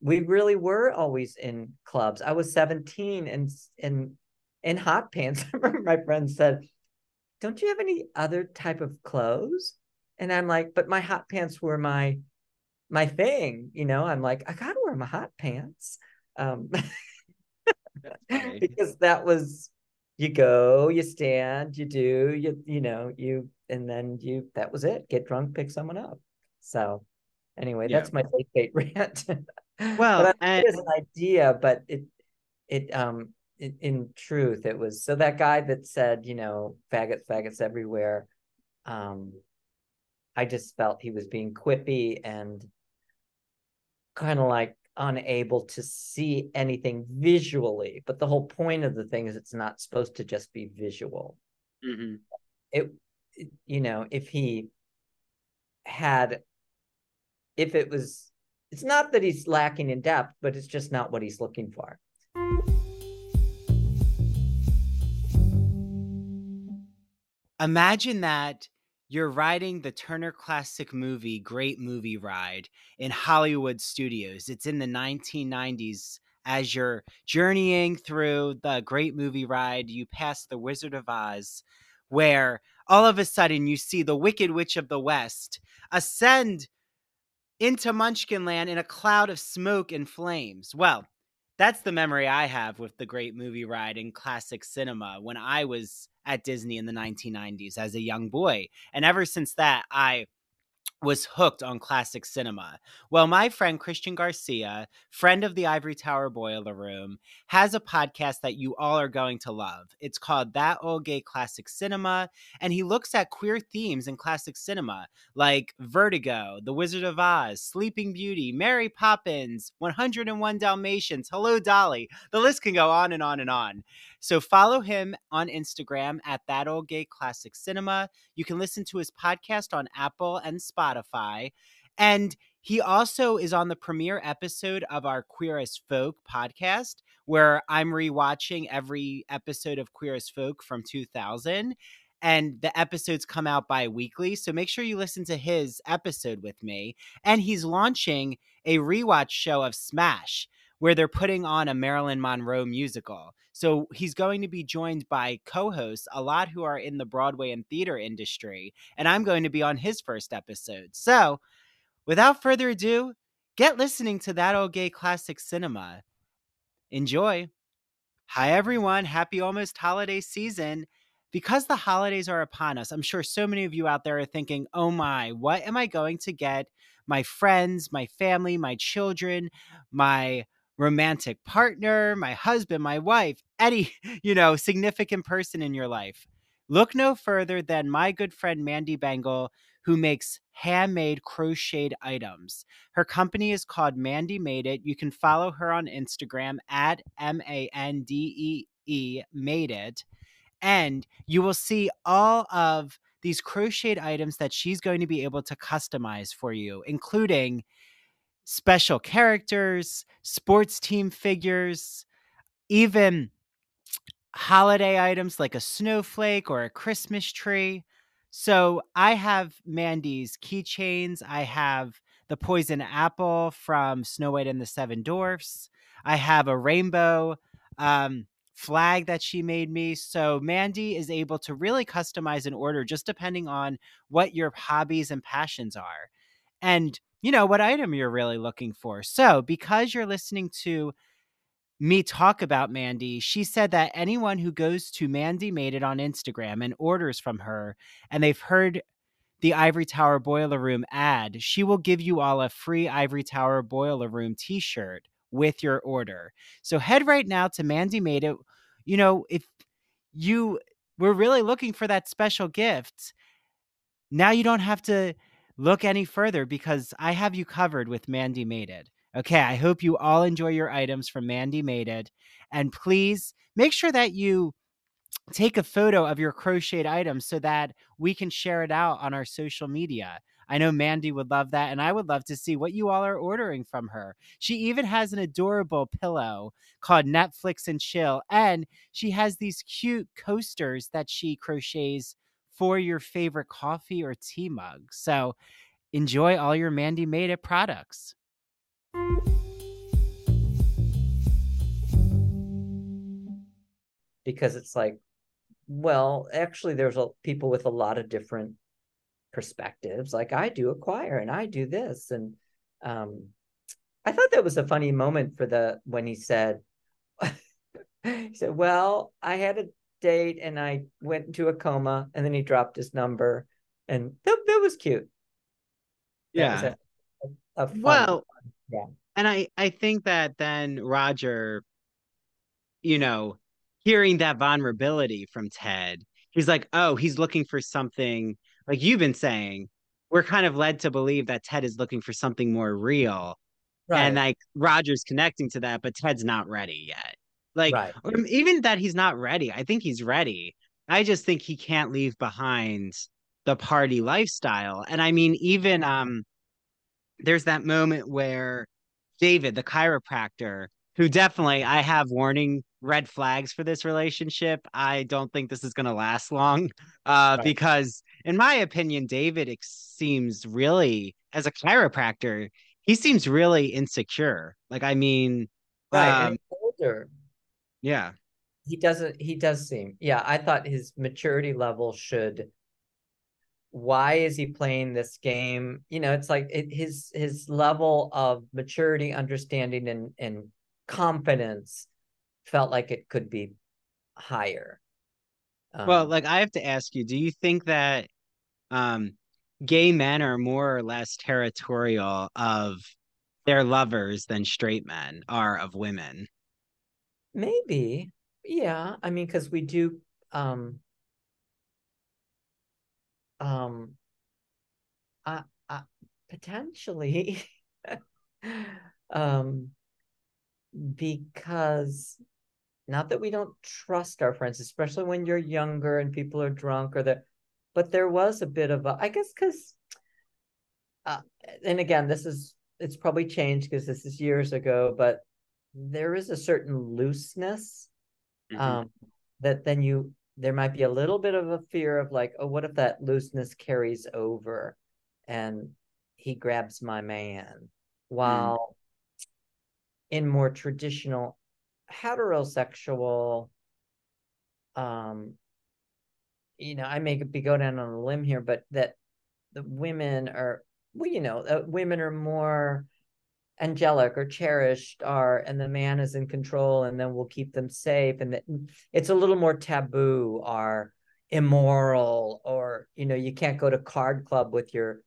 [0.01, 2.21] we really were always in clubs.
[2.21, 4.17] I was 17 and in
[4.61, 5.45] in hot pants
[5.83, 6.67] my friend said
[7.41, 9.73] don't you have any other type of clothes?
[10.17, 12.19] And i'm like but my hot pants were my
[12.89, 14.03] my thing you know?
[14.05, 15.97] I'm like i gotta wear my hot pants.
[16.37, 16.69] Um
[18.59, 19.69] because that was
[20.17, 24.83] you go, you stand, you do, you you know, you and then you that was
[24.83, 25.09] it.
[25.09, 26.19] Get drunk, pick someone up.
[26.61, 27.05] So
[27.57, 27.99] anyway, yeah.
[27.99, 29.25] that's my date date rant.
[29.97, 30.63] Well, and...
[30.63, 32.03] it is an idea, but it
[32.67, 37.25] it um in, in truth it was so that guy that said, you know, faggots,
[37.29, 38.27] faggots everywhere.
[38.85, 39.33] Um
[40.35, 42.63] I just felt he was being quippy and
[44.15, 48.03] kind of like unable to see anything visually.
[48.05, 51.37] But the whole point of the thing is it's not supposed to just be visual.
[51.85, 52.15] Mm-hmm.
[52.71, 52.91] It, it,
[53.65, 54.69] you know, if he
[55.85, 56.41] had,
[57.57, 58.31] if it was,
[58.71, 61.99] it's not that he's lacking in depth, but it's just not what he's looking for.
[67.61, 68.67] Imagine that
[69.07, 72.67] you're riding the Turner Classic Movie Great Movie Ride
[72.99, 74.49] in Hollywood Studios.
[74.49, 76.19] It's in the 1990s.
[76.47, 81.63] As you're journeying through the Great Movie Ride, you pass the Wizard of Oz,
[82.09, 85.59] where all of a sudden you see the Wicked Witch of the West
[85.91, 86.67] ascend
[87.59, 90.73] into Munchkinland in a cloud of smoke and flames.
[90.75, 91.05] Well,
[91.57, 95.65] that's the memory I have with the Great Movie Ride in classic cinema when I
[95.65, 98.67] was at Disney in the 1990s as a young boy.
[98.93, 100.25] And ever since that, I
[101.05, 102.79] was hooked on classic cinema.
[103.11, 108.41] Well, my friend Christian Garcia, friend of the Ivory Tower Boiler Room, has a podcast
[108.41, 109.95] that you all are going to love.
[110.01, 112.29] It's called That Old Gay Classic Cinema,
[112.59, 117.61] and he looks at queer themes in classic cinema like Vertigo, The Wizard of Oz,
[117.61, 122.09] Sleeping Beauty, Mary Poppins, 101 Dalmatians, Hello Dolly.
[122.31, 123.83] The list can go on and on and on.
[124.25, 128.09] So follow him on Instagram at That Old Gay Classic Cinema.
[128.35, 131.51] You can listen to his podcast on Apple and Spotify.
[131.99, 137.61] And he also is on the premiere episode of our Queer as Folk podcast, where
[137.69, 141.75] I'm rewatching every episode of Queer as Folk from 2000
[142.23, 146.55] and the episodes come out bi-weekly so make sure you listen to his episode with
[146.63, 146.95] me
[147.25, 150.47] and he's launching a rewatch show of smash
[150.79, 153.33] where they're putting on a Marilyn Monroe musical.
[153.53, 157.05] So he's going to be joined by co hosts, a lot who are in the
[157.05, 158.73] Broadway and theater industry.
[158.97, 160.89] And I'm going to be on his first episode.
[160.91, 161.39] So
[162.05, 163.13] without further ado,
[163.55, 166.03] get listening to that old gay classic cinema.
[166.91, 167.47] Enjoy.
[168.27, 169.05] Hi, everyone.
[169.05, 170.85] Happy almost holiday season.
[171.35, 174.25] because the holidays are upon us, I'm sure so many of you out there are
[174.25, 176.67] thinking, oh my, what am I going to get
[177.07, 179.49] my friends, my family, my children,
[179.91, 180.45] my
[180.77, 183.91] romantic partner, my husband, my wife, any,
[184.23, 186.27] you know, significant person in your life?
[186.67, 189.51] Look no further than my good friend Mandy Bengal,
[189.83, 192.65] who makes handmade crocheted items.
[192.93, 194.81] Her company is called Mandee Made It.
[194.83, 200.03] You can follow her on Instagram at M A N D E E Made It.
[200.61, 205.43] And you will see all of these crocheted items that she's going to be able
[205.43, 207.63] to customize for you, including
[208.45, 212.05] special characters, sports team figures,
[212.69, 213.31] even
[214.33, 217.83] holiday items like a snowflake or a Christmas tree.
[218.31, 221.21] So I have Mandee's keychains.
[221.27, 225.69] I have the poison apple from Snow White and the Seven Dwarfs.
[226.03, 227.37] I have a rainbow
[227.77, 229.95] um, flag that she made me.
[229.95, 233.77] So Mandee is able to really customize an order just depending on
[234.09, 236.09] what your hobbies and passions are.
[236.61, 239.01] And you know what item you're really looking for.
[239.01, 240.93] So, because you're listening to
[241.79, 245.97] me talk about Mandee, she said that anyone who goes to Mandee Made It on
[245.97, 247.77] Instagram and orders from her
[248.11, 248.83] and they've heard
[249.41, 253.63] the Ivory Tower Boiler Room ad, she will give you all a free Ivory Tower
[253.63, 255.01] Boiler Room t shirt
[255.31, 256.31] with your order.
[256.61, 258.35] So head right now to Mandee Made It.
[258.85, 259.47] You know, if
[260.13, 260.59] you
[260.99, 263.15] were really looking for that special gift,
[264.11, 265.15] now you don't have to
[265.57, 268.89] look any further because I have you covered with Mandee Made It.
[269.15, 272.11] Okay, I hope you all enjoy your items from Mandee Made It.
[272.51, 274.53] And please make sure that you
[275.33, 279.13] take a photo of your crocheted items so that we can share it out on
[279.13, 280.19] our social media.
[280.47, 283.03] I know Mandee would love that, and I would love to see what you all
[283.03, 284.15] are ordering from her.
[284.37, 290.07] She even has an adorable pillow called Netflix and Chill, and she has these cute
[290.15, 292.15] coasters that she crochets
[292.57, 294.87] for your favorite coffee or tea mug.
[294.91, 295.35] So
[295.93, 298.15] enjoy all your Mandee Made It products.
[304.25, 304.99] because it's like
[305.67, 308.53] well actually there's a, people with a lot of different
[309.31, 312.33] perspectives like i do acquire and i do this and
[312.83, 313.27] um
[314.03, 316.59] i thought that was a funny moment for the when he said
[318.03, 319.65] he said well i had a
[320.01, 323.45] date and i went into a coma and then he dropped his number
[323.87, 325.07] and that, that was cute.
[326.33, 326.73] Yeah.
[327.57, 328.25] a, a well
[328.69, 328.85] yeah.
[329.15, 331.63] and i i think that then roger
[332.81, 333.37] you know
[333.85, 338.35] hearing that vulnerability from ted he's like oh he's looking for something
[338.67, 339.69] like you've been saying
[340.11, 343.37] we're kind of led to believe that ted is looking for something more real.
[343.87, 344.01] Right.
[344.01, 347.14] and like roger's connecting to that but ted's not ready yet
[347.55, 347.93] like right.
[348.27, 350.55] even that he's not ready i think he's ready
[350.87, 352.93] i just think he can't leave behind
[353.45, 356.23] the party lifestyle and i mean even um
[357.19, 358.67] there's that moment where
[359.19, 364.65] David, the chiropractor, who definitely I have warning red flags for this relationship.
[364.73, 366.71] I don't think this is going to last long
[367.05, 367.43] uh, right.
[367.43, 372.49] because, in my opinion, David seems really, as a chiropractor,
[372.81, 374.55] he seems really insecure.
[374.69, 375.47] Like, I mean,
[375.91, 377.07] right, um, older.
[377.85, 378.13] Yeah,
[378.65, 379.21] he doesn't.
[379.21, 379.95] He does seem.
[379.99, 382.49] Yeah, I thought his maturity level should
[383.75, 388.45] why is he playing this game you know it's like it, his his level of
[388.53, 390.45] maturity understanding and and
[390.87, 391.85] confidence
[392.45, 393.51] felt like it could be
[394.17, 394.79] higher
[395.73, 398.07] um, well like i have to ask you do you think that
[398.71, 399.11] um
[399.65, 402.77] gay men are more or less territorial of
[403.45, 406.29] their lovers than straight men are of women
[407.35, 408.11] maybe.
[408.43, 409.99] Yeah i mean because we do
[410.31, 410.79] um
[413.39, 413.95] um
[415.25, 415.81] uh, uh
[416.29, 417.43] potentially
[419.13, 419.69] um
[420.95, 422.17] because
[422.87, 426.95] not that we don't trust our friends especially when you're younger and people are drunk
[426.95, 427.25] or that
[427.73, 429.73] but there was a bit of a i guess because
[431.05, 431.21] uh,
[431.63, 435.21] and again this is it's probably changed because this is years ago but
[435.75, 437.89] there is a certain looseness
[438.51, 438.61] mm-hmm.
[438.61, 438.89] um
[439.41, 442.47] that then you there might be a little bit of a fear of like, oh,
[442.47, 444.75] what if that looseness carries over
[445.27, 445.69] and
[446.17, 447.53] he grabs my man?
[447.57, 447.65] Hmm.
[448.09, 448.75] While
[449.21, 450.17] mm.
[450.17, 451.37] in more traditional
[451.91, 453.49] heterosexual,
[454.75, 455.33] um,
[456.57, 458.95] you know, I may be go down on a limb here, but that
[459.53, 460.63] the women are,
[460.93, 462.85] well, you know, uh, women are more
[463.59, 467.69] angelic or cherished are and the man is in control and then we'll keep them
[467.69, 468.43] safe and that
[468.91, 470.91] it's a little more taboo are
[471.29, 474.99] immoral or you know you can't go to card club with your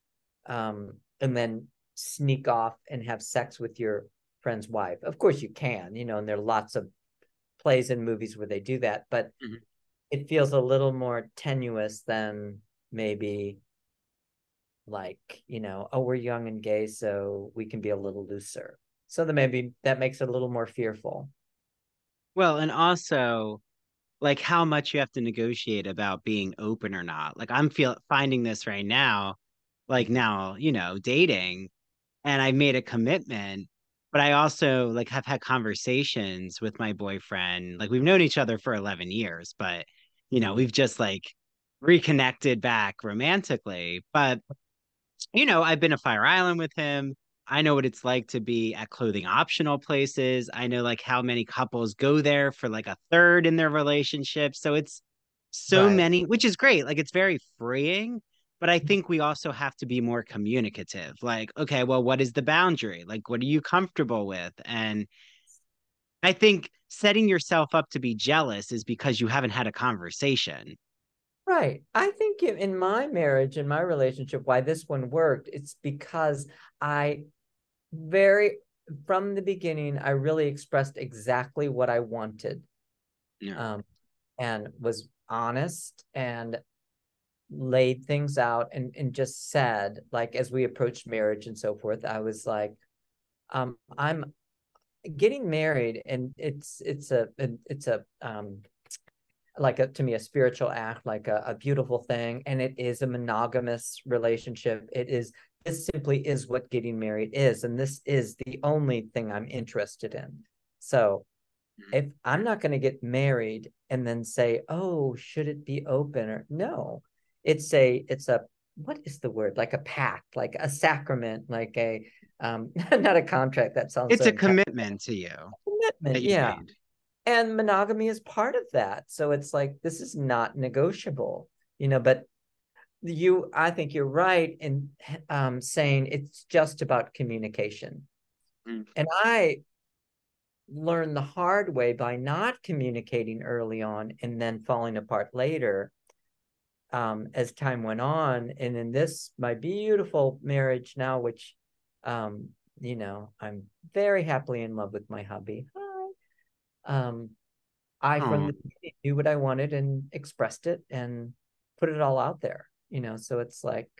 [0.46, 4.06] um and then sneak off and have sex with your
[4.40, 6.88] friend's wife of course you can you know and there are lots of
[7.60, 9.56] plays and movies where they do that but mm-hmm.
[10.10, 12.58] it feels a little more tenuous than
[12.90, 13.58] maybe
[14.90, 18.78] like you know oh we're young and gay so we can be a little looser
[19.06, 21.28] so that maybe that makes it a little more fearful
[22.34, 23.60] well and also
[24.20, 27.38] like how much you have to negotiate about being open or not.
[27.38, 29.36] Like I'm feel finding this right now,
[29.88, 31.68] like now, you know, dating
[32.24, 33.68] and I made a commitment,
[34.12, 37.78] but I also like have had conversations with my boyfriend.
[37.78, 39.86] Like we've known each other for 11 years, but
[40.30, 41.24] you know, we've just like
[41.80, 44.04] reconnected back romantically.
[44.12, 44.40] But
[45.32, 47.14] you know, I've been to Fire Island with him.
[47.46, 50.50] I know what it's like to be at clothing optional places.
[50.52, 54.54] I know like how many couples go there for like a third in their relationship.
[54.54, 55.00] So it's
[55.50, 55.96] so right.
[55.96, 56.84] many, which is great.
[56.84, 58.20] Like it's very freeing.
[58.60, 58.86] But I mm-hmm.
[58.86, 61.14] think we also have to be more communicative.
[61.22, 63.04] Like, okay, well, what is the boundary?
[63.06, 64.52] Like, what are you comfortable with?
[64.64, 65.06] And
[66.22, 70.76] I think setting yourself up to be jealous is because you haven't had a conversation.
[71.48, 71.82] Right.
[71.94, 76.46] I think in my marriage, in my relationship, why this one worked, it's because
[76.80, 77.22] I
[77.92, 78.58] very
[79.06, 82.62] from the beginning i really expressed exactly what i wanted
[83.40, 83.74] yeah.
[83.74, 83.84] um,
[84.38, 86.58] and was honest and
[87.50, 92.04] laid things out and, and just said like as we approached marriage and so forth
[92.04, 92.72] i was like
[93.50, 94.32] um, i'm
[95.16, 97.28] getting married and it's it's a
[97.66, 98.58] it's a um
[99.60, 103.02] like a to me a spiritual act like a, a beautiful thing and it is
[103.02, 104.88] a monogamous relationship.
[104.92, 105.32] It is
[105.64, 110.14] this simply is what getting married is and this is the only thing i'm interested
[110.14, 110.40] in.
[110.78, 111.24] So
[111.78, 111.94] hmm.
[111.94, 116.28] if i'm not going to get married and then say oh should it be open
[116.28, 117.02] or no.
[117.44, 118.42] It's a it's a
[118.76, 119.56] what is the word?
[119.56, 122.06] Like a pact like a sacrament like a
[122.40, 125.30] um not a contract that sounds like it's so a commitment to you
[125.64, 126.56] commitment yeah.
[126.58, 126.72] made.
[127.28, 131.46] And monogamy is part of that so it's like this is not negotiable
[131.78, 132.24] you know but
[133.02, 134.88] you i think you're right in
[135.28, 138.06] um, saying it's just about communication
[138.66, 138.84] mm.
[138.96, 139.58] and i
[140.74, 145.92] learned the hard way by not communicating early on and then falling apart later
[146.92, 151.54] um, as time went on and in this my beautiful marriage now which
[152.04, 152.48] um,
[152.80, 155.66] you know i'm very happily in love with my hubby.
[156.88, 157.30] Um
[158.00, 161.32] i from the beginning knew what i wanted and expressed it and
[161.78, 163.90] put it all out there you know so it's like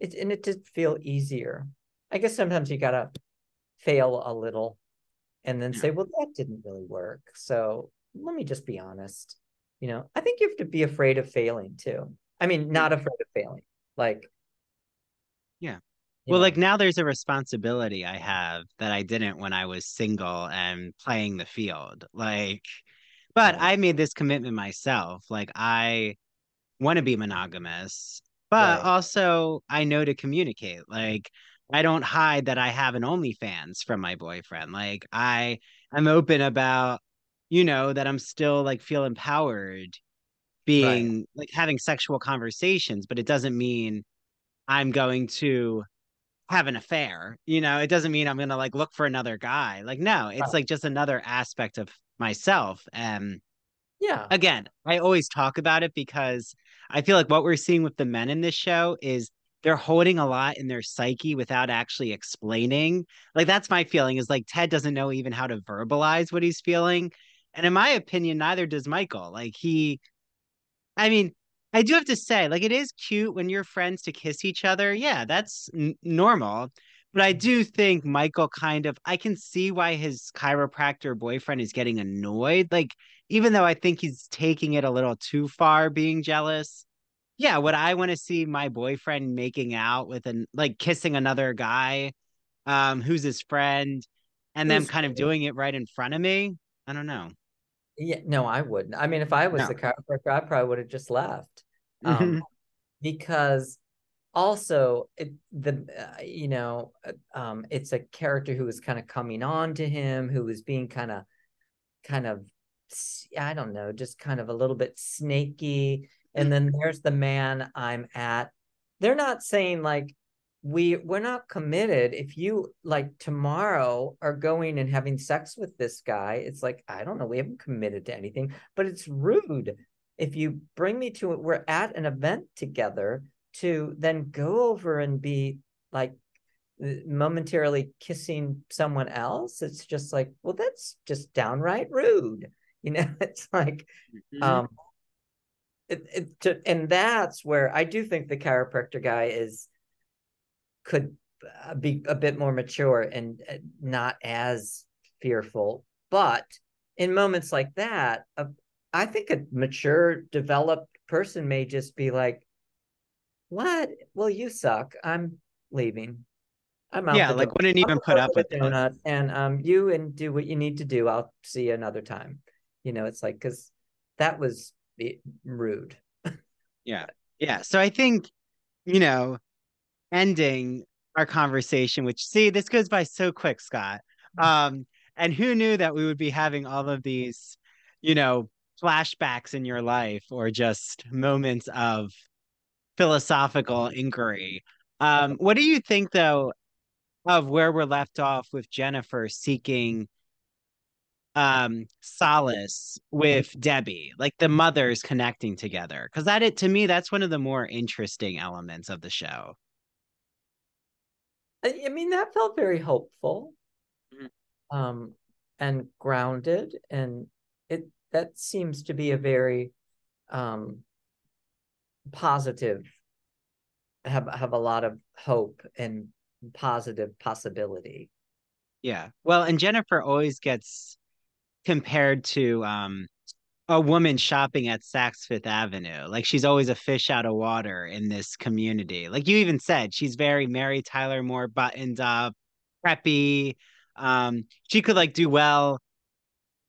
[0.00, 1.66] it and it did feel easier.
[2.10, 3.10] I guess sometimes you gotta
[3.78, 4.78] fail a little
[5.44, 7.20] and then say well that didn't really work.
[7.34, 9.36] So let me just be honest
[9.80, 12.10] you know i think you have to be afraid of failing too.
[12.40, 13.62] I mean not afraid of failing
[13.96, 14.26] like
[15.60, 15.78] yeah
[16.26, 16.42] well know.
[16.42, 20.92] like now there's a responsibility i have that i didn't when i was single and
[21.02, 22.62] playing the field like
[23.34, 26.14] but i made this commitment myself like i
[26.80, 28.20] want to be monogamous,
[28.50, 28.84] but right.
[28.84, 30.82] also I know to communicate.
[30.88, 31.30] Like
[31.72, 34.72] I don't hide that I have an OnlyFans from my boyfriend.
[34.72, 35.58] Like I
[35.92, 37.00] I'm open about,
[37.48, 39.96] you know, that I'm still like feel empowered
[40.64, 41.26] being right.
[41.36, 44.04] like having sexual conversations, but it doesn't mean
[44.68, 45.84] I'm going to
[46.48, 47.38] have an affair.
[47.46, 49.82] You know, it doesn't mean I'm gonna like look for another guy.
[49.82, 50.54] Like, no, it's right.
[50.54, 52.84] like just another aspect of myself.
[52.92, 53.40] And
[54.00, 54.26] yeah.
[54.30, 56.54] Again, I always talk about it because
[56.90, 59.30] I feel like what we're seeing with the men in this show is
[59.62, 63.06] they're holding a lot in their psyche without actually explaining.
[63.34, 66.60] Like that's my feeling is like Ted doesn't know even how to verbalize what he's
[66.60, 67.10] feeling.
[67.54, 69.32] And in my opinion, neither does Michael.
[69.32, 70.00] Like he
[70.96, 71.32] I mean,
[71.76, 74.64] I do have to say, like it is cute when you're friends to kiss each
[74.64, 74.94] other.
[74.94, 76.72] Yeah, that's n- normal.
[77.12, 81.74] But I do think Michael kind of I can see why his chiropractor boyfriend is
[81.74, 82.68] getting annoyed.
[82.72, 82.94] Like
[83.28, 86.86] even though I think he's taking it a little too far being jealous.
[87.36, 91.52] Yeah, would I want to see my boyfriend making out with an like kissing another
[91.52, 92.12] guy
[92.64, 94.02] um who's his friend
[94.54, 96.54] and them kind of doing it right in front of me?
[96.86, 97.28] I don't know.
[97.98, 98.94] Yeah, no, I wouldn't.
[98.94, 99.68] I mean, if I was no.
[99.68, 101.64] the chiropractor, I probably would have just left.
[102.04, 102.38] Um, mm-hmm.
[103.00, 103.78] because
[104.34, 109.06] also it, the uh, you know uh, um it's a character who is kind of
[109.06, 111.22] coming on to him who is being kind of
[112.04, 112.44] kind of
[113.38, 116.08] I don't know, just kind of a little bit snaky.
[116.34, 118.50] And then there's the man I'm at.
[119.00, 120.14] They're not saying like
[120.62, 122.14] we we're not committed.
[122.14, 127.04] If you like tomorrow are going and having sex with this guy, it's like I
[127.04, 129.76] don't know, we haven't committed to anything, but it's rude
[130.18, 133.22] if you bring me to it, we're at an event together
[133.54, 135.58] to then go over and be
[135.92, 136.12] like
[136.78, 142.50] momentarily kissing someone else it's just like well that's just downright rude
[142.82, 144.42] you know it's like mm-hmm.
[144.42, 144.68] um
[145.88, 149.68] it, it to, and that's where i do think the chiropractor guy is
[150.84, 151.16] could
[151.64, 154.84] uh, be a bit more mature and uh, not as
[155.22, 156.44] fearful but
[156.98, 158.44] in moments like that uh,
[158.96, 162.42] i think a mature developed person may just be like
[163.48, 165.38] what well you suck i'm
[165.70, 166.24] leaving
[166.92, 167.16] I'm out.
[167.16, 167.56] Yeah, like door.
[167.58, 169.00] wouldn't even put up with donut, it.
[169.04, 171.08] and um, you and do what you need to do.
[171.08, 172.38] I'll see you another time.
[172.84, 173.70] You know, it's like because
[174.18, 174.72] that was
[175.44, 175.96] rude.
[176.84, 177.06] yeah,
[177.38, 177.62] yeah.
[177.62, 178.30] So I think
[178.86, 179.38] you know,
[180.12, 180.84] ending
[181.16, 184.00] our conversation, which see this goes by so quick, Scott.
[184.38, 184.86] Um,
[185.16, 187.56] and who knew that we would be having all of these,
[188.02, 188.48] you know,
[188.82, 192.12] flashbacks in your life or just moments of
[192.96, 194.62] philosophical inquiry.
[195.00, 196.52] Um, what do you think though
[197.26, 200.08] of where we're left off with Jennifer seeking
[201.34, 206.08] um solace with Debbie, like the mothers connecting together.
[206.14, 209.54] Cause that it to me, that's one of the more interesting elements of the show.
[211.62, 213.52] I mean, that felt very hopeful.
[214.14, 214.76] Mm-hmm.
[214.76, 215.12] Um
[215.58, 217.26] and grounded and
[217.68, 217.86] it
[218.16, 219.72] that seems to be a very
[220.30, 220.78] um
[222.12, 222.90] positive
[224.06, 226.08] have have a lot of hope and
[226.54, 228.08] positive possibility.
[228.82, 229.08] Yeah.
[229.24, 230.96] Well, and Jennifer always gets
[231.64, 233.06] compared to um
[233.68, 236.06] a woman shopping at Saks Fifth Avenue.
[236.08, 239.08] Like she's always a fish out of water in this community.
[239.10, 242.34] Like you even said, she's very Mary Tyler Moore buttoned up,
[242.84, 243.56] preppy.
[243.96, 245.80] Um, she could like do well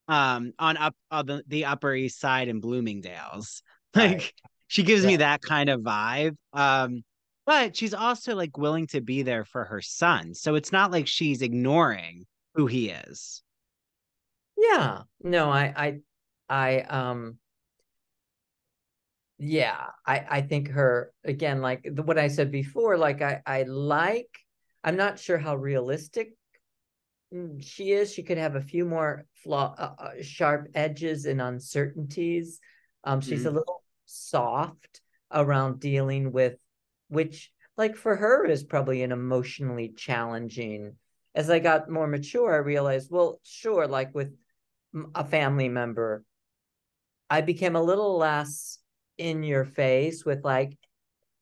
[0.07, 3.61] um on up on the, the Upper East Side in Bloomingdale's.
[3.95, 4.33] Like right.
[4.67, 5.07] she gives yeah.
[5.07, 6.35] me that kind of vibe.
[6.53, 7.03] Um,
[7.47, 10.35] but she's also like willing to be there for her son.
[10.35, 13.41] So it's not like she's ignoring who he is.
[14.57, 15.03] Yeah.
[15.23, 15.99] No, I I
[16.49, 17.37] I um
[19.39, 23.63] yeah, I I think her again like the, what I said before like I I
[23.63, 24.29] like
[24.83, 26.33] I'm not sure how realistic
[27.59, 28.13] she is.
[28.13, 32.59] She could have a few more flaw uh, uh, sharp edges and uncertainties.
[33.03, 33.49] Um she's mm-hmm.
[33.49, 35.01] a little soft
[35.31, 36.55] around dealing with
[37.09, 40.95] which like for her is probably an emotionally challenging
[41.35, 44.33] as i got more mature i realized well sure like with
[45.15, 46.23] a family member
[47.29, 48.79] i became a little less
[49.17, 50.77] in your face with like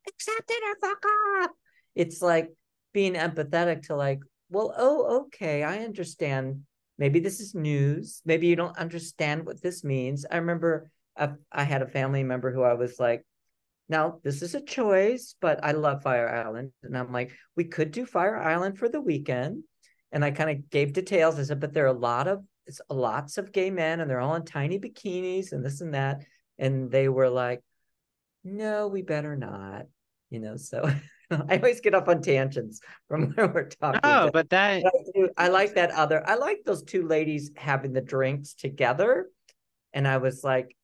[0.07, 1.51] accept it or fuck off
[1.93, 2.49] it's like
[2.93, 4.19] being empathetic to like
[4.49, 6.61] well oh okay i understand
[6.97, 11.63] maybe this is news maybe you don't understand what this means i remember I, I
[11.63, 13.25] had a family member who i was like
[13.87, 16.71] now, this is a choice, but I love Fire Island.
[16.81, 19.63] And I'm like, we could do Fire Island for the weekend.
[20.11, 21.37] And I kind of gave details.
[21.37, 24.19] I said, but there are a lot of it's lots of gay men and they're
[24.19, 26.23] all in tiny bikinis and this and that.
[26.57, 27.61] And they were like,
[28.43, 29.85] no, we better not.
[30.31, 30.89] You know, so
[31.49, 34.01] I always get off on tangents from where we're talking.
[34.03, 36.27] Oh, but that but I, do, I like that other.
[36.27, 39.29] I like those two ladies having the drinks together,
[39.93, 40.75] and I was like,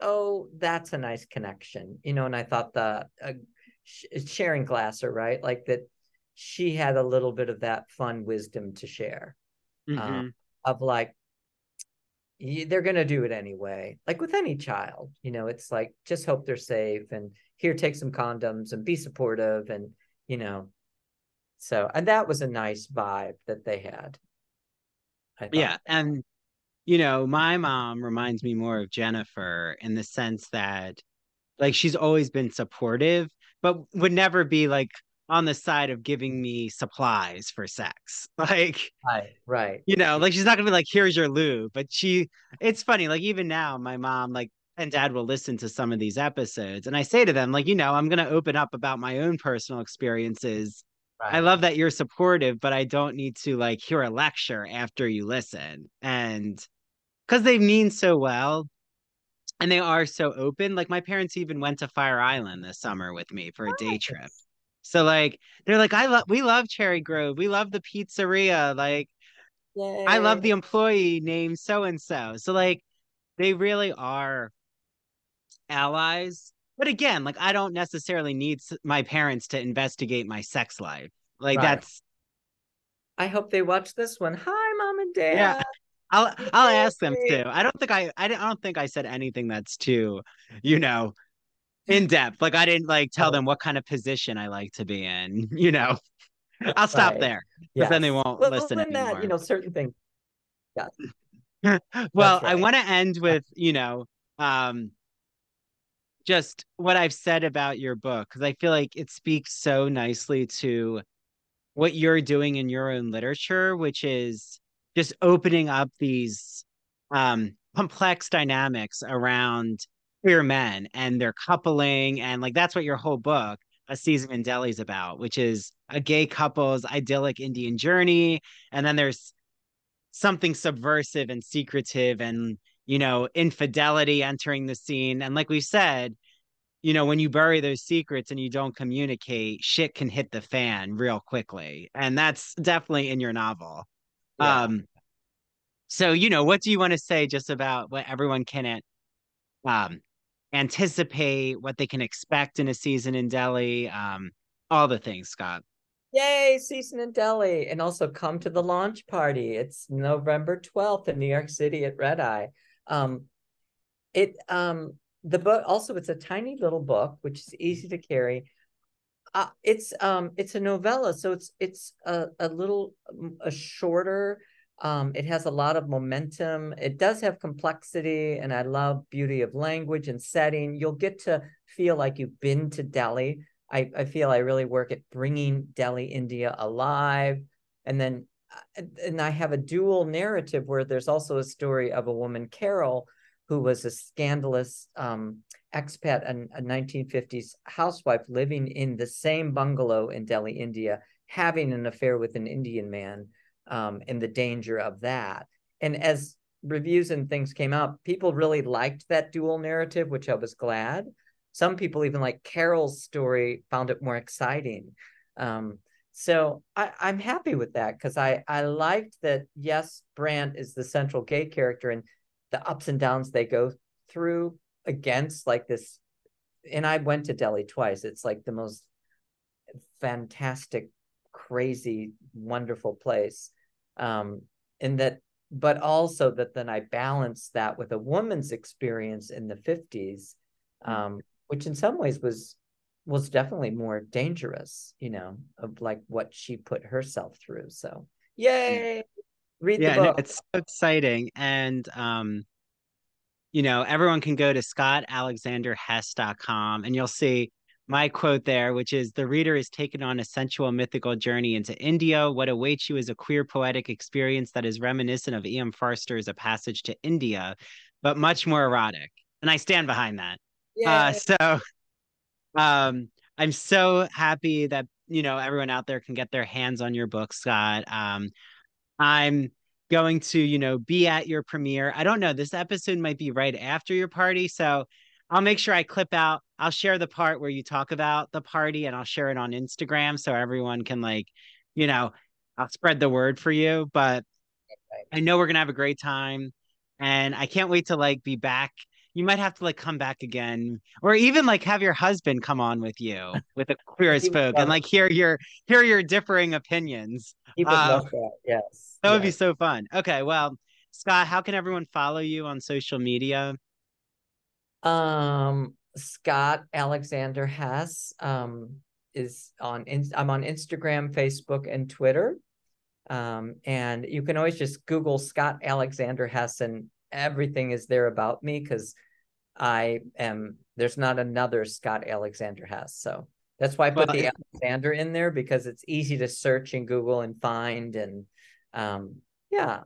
[0.00, 2.26] oh, that's a nice connection, you know.
[2.26, 3.32] And I thought the uh,
[4.26, 5.88] Sharon Gless, right, like that,
[6.34, 9.36] she had a little bit of that fun wisdom to share,
[9.88, 10.14] um, mm-hmm.
[10.14, 10.34] um,
[10.64, 11.14] of like
[12.40, 16.24] they're going to do it anyway like with any child you know it's like just
[16.24, 19.90] hope they're safe and here take some condoms and be supportive and
[20.26, 20.68] you know
[21.58, 24.18] so and that was a nice vibe that they had
[25.52, 26.24] yeah and
[26.90, 30.98] you know, my mom reminds me more of Jennifer in the sense that
[31.58, 33.28] like she's always been supportive,
[33.62, 34.90] but would never be like
[35.28, 38.26] on the side of giving me supplies for sex.
[38.38, 39.82] Like right, right.
[39.86, 41.70] You know, like she's not gonna be like, here's your lube.
[41.72, 42.28] But she
[42.60, 44.50] it's funny, like even now, my mom, like
[44.80, 46.86] and dad will listen to some of these episodes.
[46.86, 49.36] And I say to them, like, you know, I'm gonna open up about my own
[49.36, 50.82] personal experiences.
[51.20, 51.34] Right.
[51.34, 55.06] I love that you're supportive, but I don't need to like hear a lecture after
[55.06, 55.90] you listen.
[56.00, 56.58] And
[57.28, 58.68] because they mean so well
[59.60, 60.74] and they are so open.
[60.74, 63.98] Like my parents even went to Fire Island this summer with me for a day
[63.98, 64.30] trip.
[64.80, 67.36] So like they're like, I love we love Cherry Grove.
[67.36, 68.74] We love the pizzeria.
[68.74, 69.10] Like
[69.74, 70.06] Yay.
[70.08, 72.38] I love the employee named so and so.
[72.38, 72.80] So like
[73.36, 74.50] they really are
[75.70, 76.52] allies.
[76.76, 81.10] But again, like I don't necessarily need my parents to investigate my sex life.
[81.38, 81.76] Like right.
[81.76, 82.02] that's
[83.18, 84.32] I hope they watch this one.
[84.32, 85.34] Hi, mom and dad.
[85.34, 85.62] Yeah.
[86.10, 87.44] I'll I'll ask them too.
[87.46, 90.22] I don't think I I don't think I said anything that's too,
[90.62, 91.12] you know,
[91.86, 92.40] in depth.
[92.40, 93.32] Like I didn't like tell oh.
[93.32, 95.48] them what kind of position I like to be in.
[95.52, 95.98] You know,
[96.76, 97.20] I'll stop right.
[97.20, 97.90] there because yes.
[97.90, 99.14] then they won't well, listen anymore.
[99.14, 99.92] That, you know, certain things.
[100.76, 100.88] Yeah.
[102.14, 102.52] well, right.
[102.52, 104.06] I want to end with you know,
[104.38, 104.92] um,
[106.26, 110.46] just what I've said about your book because I feel like it speaks so nicely
[110.46, 111.02] to
[111.74, 114.60] what you're doing in your own literature, which is
[114.96, 116.64] just opening up these
[117.10, 119.86] um, complex dynamics around
[120.22, 122.20] queer men and their coupling.
[122.20, 125.72] And like that's what your whole book, A Season in Delhi, is about, which is
[125.88, 128.40] a gay couple's idyllic Indian journey.
[128.72, 129.32] And then there's
[130.10, 132.58] something subversive and secretive and,
[132.90, 135.22] you know, infidelity entering the scene.
[135.22, 136.16] And like we said,
[136.82, 140.40] you know, when you bury those secrets and you don't communicate, shit can hit the
[140.40, 141.88] fan real quickly.
[141.94, 143.84] And that's definitely in your novel.
[144.40, 144.62] Yeah.
[144.62, 144.86] Um,
[145.86, 148.80] so, you know, what do you want to say just about what everyone can
[149.64, 150.00] um,
[150.52, 154.32] anticipate, what they can expect in a season in Delhi, um,
[154.68, 155.62] all the things, Scott?
[156.12, 157.68] Yay, season in Delhi.
[157.68, 159.54] And also come to the launch party.
[159.54, 162.48] It's November 12th in New York City at Red Eye.
[162.90, 163.24] Um,
[164.12, 164.94] it um
[165.24, 168.44] the book also it's a tiny little book which is easy to carry.
[169.32, 172.94] Uh, it's um it's a novella so it's it's a, a little
[173.42, 174.40] a shorter
[174.82, 176.74] um it has a lot of momentum.
[176.76, 180.74] It does have complexity and i love beauty of language and setting.
[180.74, 183.44] You'll get to feel like you've been to delhi.
[183.70, 187.38] I i feel i really work at bringing delhi india alive
[187.84, 188.26] and then
[189.02, 193.06] and i have a dual narrative where there's also a story of a woman carol
[193.50, 195.38] who was a scandalous um,
[195.74, 201.84] expat and a 1950s housewife living in the same bungalow in Delhi, India, having an
[201.84, 203.26] affair with an Indian man
[203.66, 205.48] um, and the danger of that.
[205.80, 210.34] And as reviews and things came out, people really liked that dual narrative, which I
[210.36, 211.06] was glad.
[211.50, 214.94] Some people even like Carol's story, found it more exciting.
[215.36, 215.78] Um,
[216.12, 219.42] so I, I'm happy with that because I I liked that.
[219.54, 222.02] Yes, Brandt is the central gay character, and
[222.50, 223.72] the ups and downs they go
[224.08, 225.98] through against like this
[226.70, 228.82] and i went to delhi twice it's like the most
[230.00, 230.90] fantastic
[231.32, 233.50] crazy wonderful place
[233.96, 234.42] um
[234.80, 235.18] and that
[235.50, 240.34] but also that then i balance that with a woman's experience in the 50s
[240.86, 240.92] mm.
[240.92, 242.56] um which in some ways was
[243.06, 248.06] was definitely more dangerous you know of like what she put herself through so
[248.36, 249.02] yay
[249.60, 250.16] read yeah, the book.
[250.16, 251.30] No, it's so exciting.
[251.36, 252.42] And um,
[253.52, 257.50] you know, everyone can go to scottalexanderhess.com and you'll see
[257.88, 261.76] my quote there, which is the reader is taken on a sensual mythical journey into
[261.76, 262.30] India.
[262.30, 265.72] What awaits you is a queer poetic experience that is reminiscent of E.M.
[265.72, 267.56] Forster's A Passage to India,
[268.02, 269.10] but much more erotic.
[269.42, 270.38] And I stand behind that.
[270.76, 271.06] Yeah.
[271.06, 271.60] Uh, so
[272.54, 273.08] um,
[273.38, 277.06] I'm so happy that, you know, everyone out there can get their hands on your
[277.06, 277.84] book, Scott.
[277.86, 278.30] Um,
[278.98, 279.50] I'm
[279.90, 281.92] going to, you know, be at your premiere.
[281.96, 282.32] I don't know.
[282.32, 284.46] This episode might be right after your party.
[284.46, 284.84] So
[285.30, 286.42] I'll make sure I clip out.
[286.58, 289.52] I'll share the part where you talk about the party and I'll share it on
[289.52, 291.26] Instagram so everyone can, like,
[291.74, 292.12] you know,
[292.58, 293.88] I'll spread the word for you.
[293.92, 294.24] But
[295.12, 296.52] I know we're going to have a great time.
[296.98, 298.72] And I can't wait to, like, be back
[299.14, 302.60] you might have to like come back again or even like have your husband come
[302.60, 306.54] on with you with a queer as folk and like hear your hear your differing
[306.54, 307.34] opinions.
[307.56, 309.86] He would um, love that yes that would be so fun.
[309.92, 310.56] Okay well
[310.92, 313.54] scott how can everyone follow you on social media?
[314.82, 318.76] Um scott alexander hess um
[319.12, 319.84] is on
[320.14, 322.38] i'm on instagram facebook and twitter.
[323.08, 328.42] Um and you can always just google scott alexander hess and everything is there about
[328.42, 328.94] me because
[329.56, 332.94] I am there's not another Scott Alexander Hess.
[332.94, 333.28] So
[333.58, 336.86] that's why I put well, the Alexander in there because it's easy to search in
[336.86, 338.26] Google and find and
[338.72, 339.16] um
[339.50, 339.80] yeah.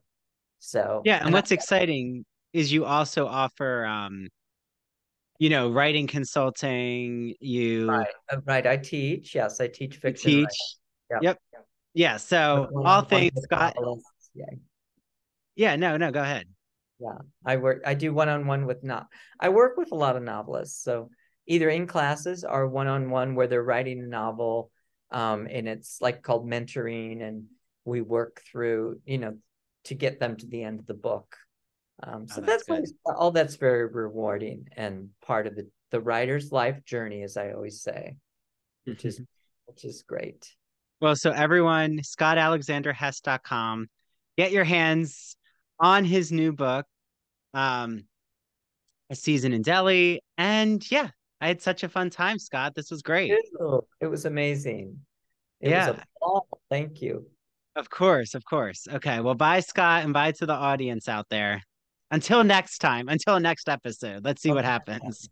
[0.60, 4.28] So Yeah, and, and what's I, exciting is you also offer um
[5.38, 10.76] you know writing consulting you right, uh, right i teach yes i teach fiction teach
[11.10, 11.22] yep.
[11.22, 11.38] yep
[11.92, 13.74] yeah so all things scott
[14.34, 14.44] yeah
[15.56, 16.46] yeah no no go ahead
[17.00, 19.06] yeah i work i do one-on-one with not
[19.40, 21.10] i work with a lot of novelists so
[21.46, 24.70] either in classes or one-on-one where they're writing a novel
[25.10, 27.44] um, and it's like called mentoring and
[27.84, 29.36] we work through you know
[29.84, 31.36] to get them to the end of the book.
[32.02, 36.50] Um, so oh, that's, that's all that's very rewarding and part of the the writer's
[36.50, 38.16] life journey as i always say
[38.84, 39.22] which is
[39.66, 40.52] which is great.
[41.00, 43.86] Well so everyone scottalexanderhess.com
[44.36, 45.36] get your hands
[45.80, 46.86] on his new book,
[47.52, 48.04] um,
[49.10, 50.22] A Season in Delhi.
[50.38, 51.08] And yeah,
[51.40, 52.74] I had such a fun time, Scott.
[52.74, 53.32] This was great.
[54.00, 54.98] It was amazing.
[55.60, 55.90] It yeah.
[55.90, 56.40] was a.
[56.70, 57.26] Thank you.
[57.76, 58.86] Of course, of course.
[58.90, 59.20] Okay.
[59.20, 61.62] Well, bye, Scott, and bye to the audience out there.
[62.10, 64.24] Until next time, until next episode.
[64.24, 64.56] Let's see okay.
[64.56, 65.28] what happens.